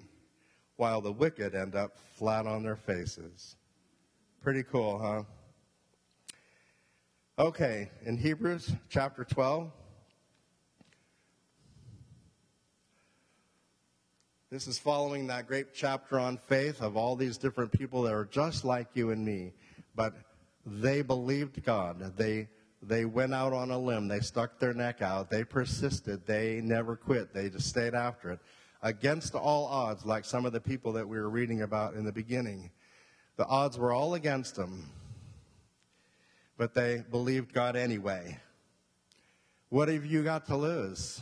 while 0.77 1.01
the 1.01 1.11
wicked 1.11 1.53
end 1.53 1.75
up 1.75 1.97
flat 2.15 2.45
on 2.47 2.63
their 2.63 2.77
faces. 2.77 3.56
Pretty 4.41 4.63
cool, 4.63 4.99
huh? 4.99 5.23
Okay, 7.39 7.89
in 8.05 8.17
Hebrews 8.17 8.71
chapter 8.89 9.25
12, 9.25 9.69
this 14.49 14.67
is 14.67 14.79
following 14.79 15.27
that 15.27 15.47
great 15.47 15.73
chapter 15.73 16.19
on 16.19 16.37
faith 16.47 16.81
of 16.81 16.95
all 16.95 17.15
these 17.15 17.37
different 17.37 17.71
people 17.71 18.03
that 18.03 18.13
are 18.13 18.25
just 18.25 18.63
like 18.63 18.87
you 18.93 19.09
and 19.11 19.25
me, 19.25 19.53
but 19.95 20.13
they 20.65 21.01
believed 21.01 21.63
God. 21.63 22.15
They 22.15 22.47
they 22.81 23.05
went 23.05 23.33
out 23.33 23.53
on 23.53 23.71
a 23.71 23.77
limb. 23.77 24.07
They 24.07 24.19
stuck 24.19 24.59
their 24.59 24.73
neck 24.73 25.01
out. 25.01 25.29
They 25.29 25.43
persisted. 25.43 26.25
They 26.25 26.61
never 26.61 26.95
quit. 26.95 27.33
They 27.33 27.49
just 27.49 27.67
stayed 27.67 27.95
after 27.95 28.29
it. 28.31 28.39
Against 28.83 29.33
all 29.33 29.65
odds, 29.65 30.05
like 30.05 30.23
some 30.23 30.45
of 30.45 30.53
the 30.53 30.61
people 30.61 30.93
that 30.93 31.07
we 31.07 31.17
were 31.17 31.29
reading 31.29 31.63
about 31.63 31.95
in 31.95 32.05
the 32.05 32.11
beginning. 32.11 32.69
The 33.37 33.45
odds 33.45 33.77
were 33.77 33.93
all 33.93 34.15
against 34.15 34.55
them, 34.55 34.89
but 36.57 36.73
they 36.73 37.03
believed 37.09 37.53
God 37.53 37.75
anyway. 37.75 38.39
What 39.69 39.89
have 39.89 40.05
you 40.05 40.23
got 40.23 40.45
to 40.47 40.57
lose? 40.57 41.21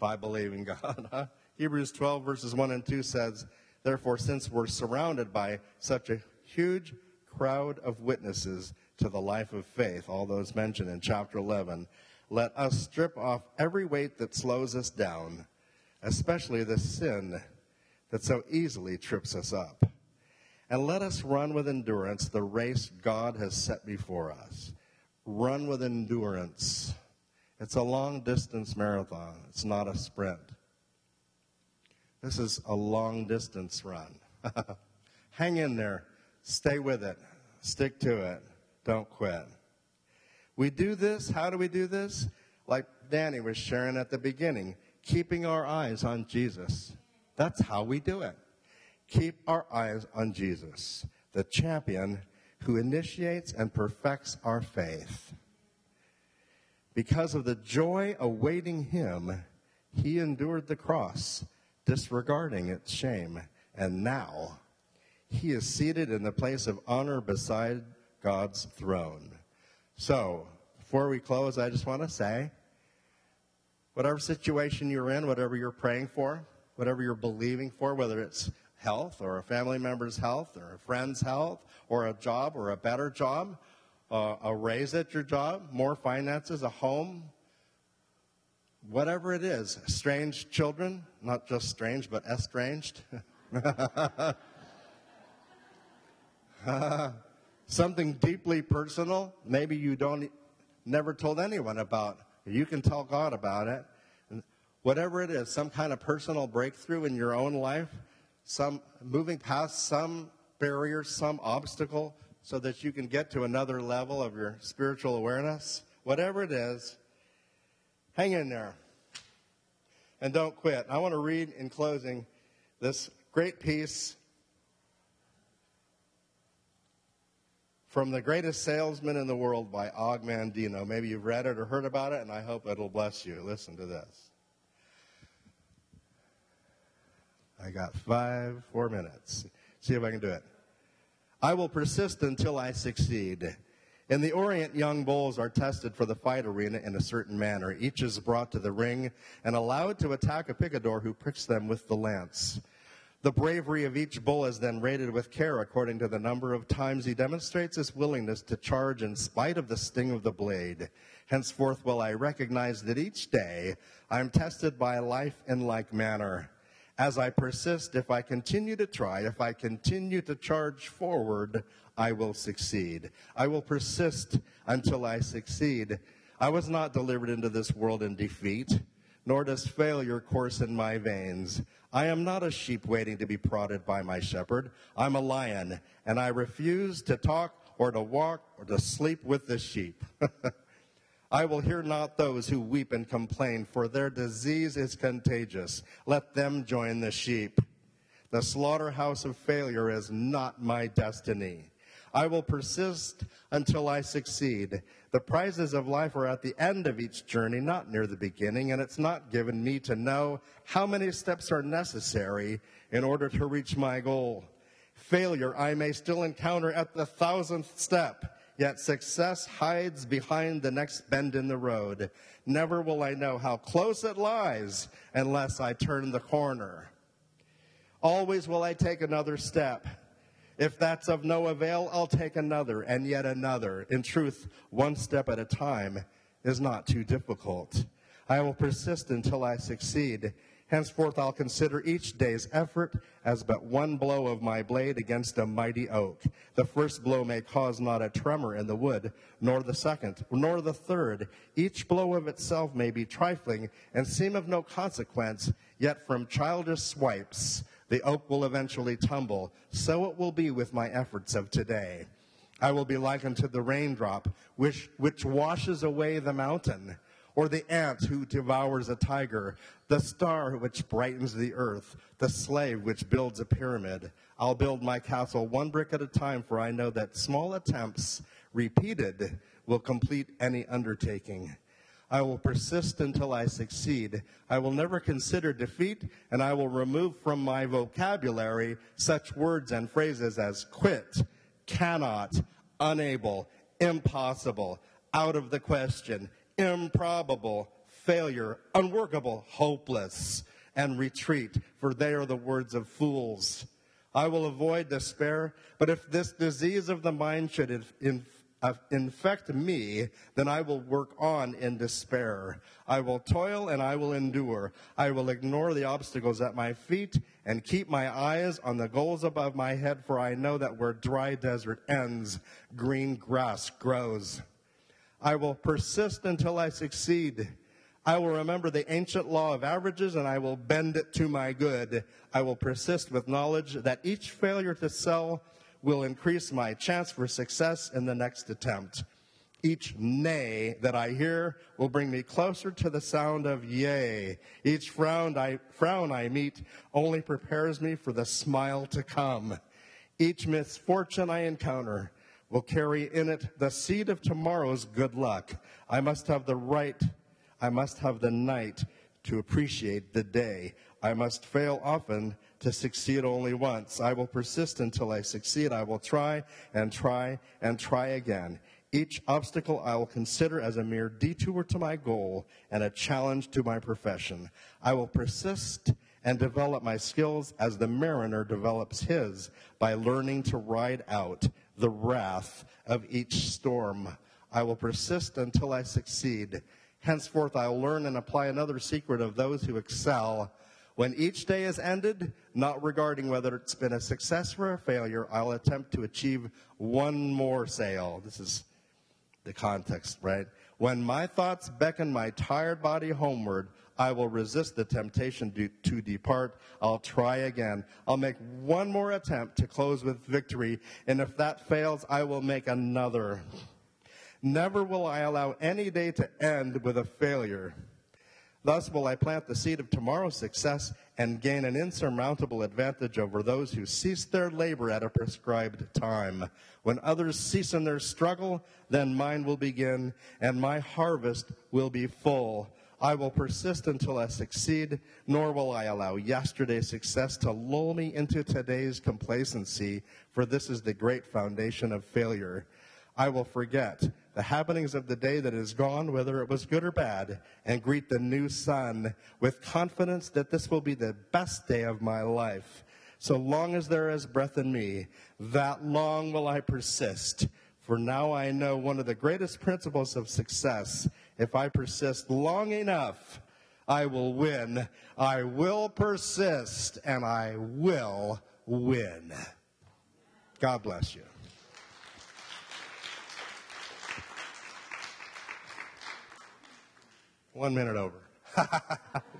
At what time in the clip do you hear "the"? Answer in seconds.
9.08-9.20, 16.64-16.78, 22.28-22.42, 44.10-44.18, 51.32-51.44, 57.44-57.54, 60.66-60.76, 66.24-66.32, 128.10-128.20, 129.26-129.36, 144.20-144.32, 146.06-146.14, 148.58-148.72, 151.88-151.96, 153.22-153.32, 156.08-156.18, 159.68-159.76, 160.22-160.32, 189.46-189.58, 197.00-197.10, 198.30-198.42, 205.12-205.20, 206.40-206.54, 208.06-208.16, 216.94-217.06, 220.62-220.72, 221.46-221.56, 226.10-226.20, 246.56-246.64, 248.66-248.76, 249.62-249.74, 250.60-250.74, 257.88-258.02, 263.48-263.62, 266.18-266.32, 267.48-267.70, 269.86-270.00, 271.32-271.54, 272.18-272.28, 295.50-295.60, 302.26-302.36, 307.02-307.12, 315.74-315.84, 318.76-318.88, 328.70-328.90, 338.06-338.14, 342.88-343.00, 348.12-348.24, 353.58-353.70, 356.46-356.56, 358.20-358.30, 360.12-360.24, 377.76-377.86, 381.78-381.90, 399.44-399.52, 404.76-404.84, 419.46-419.54, 440.82-440.94, 444.34-444.42, 445.06-445.16, 448.08-448.18, 450.94-451.16, 459.06-459.14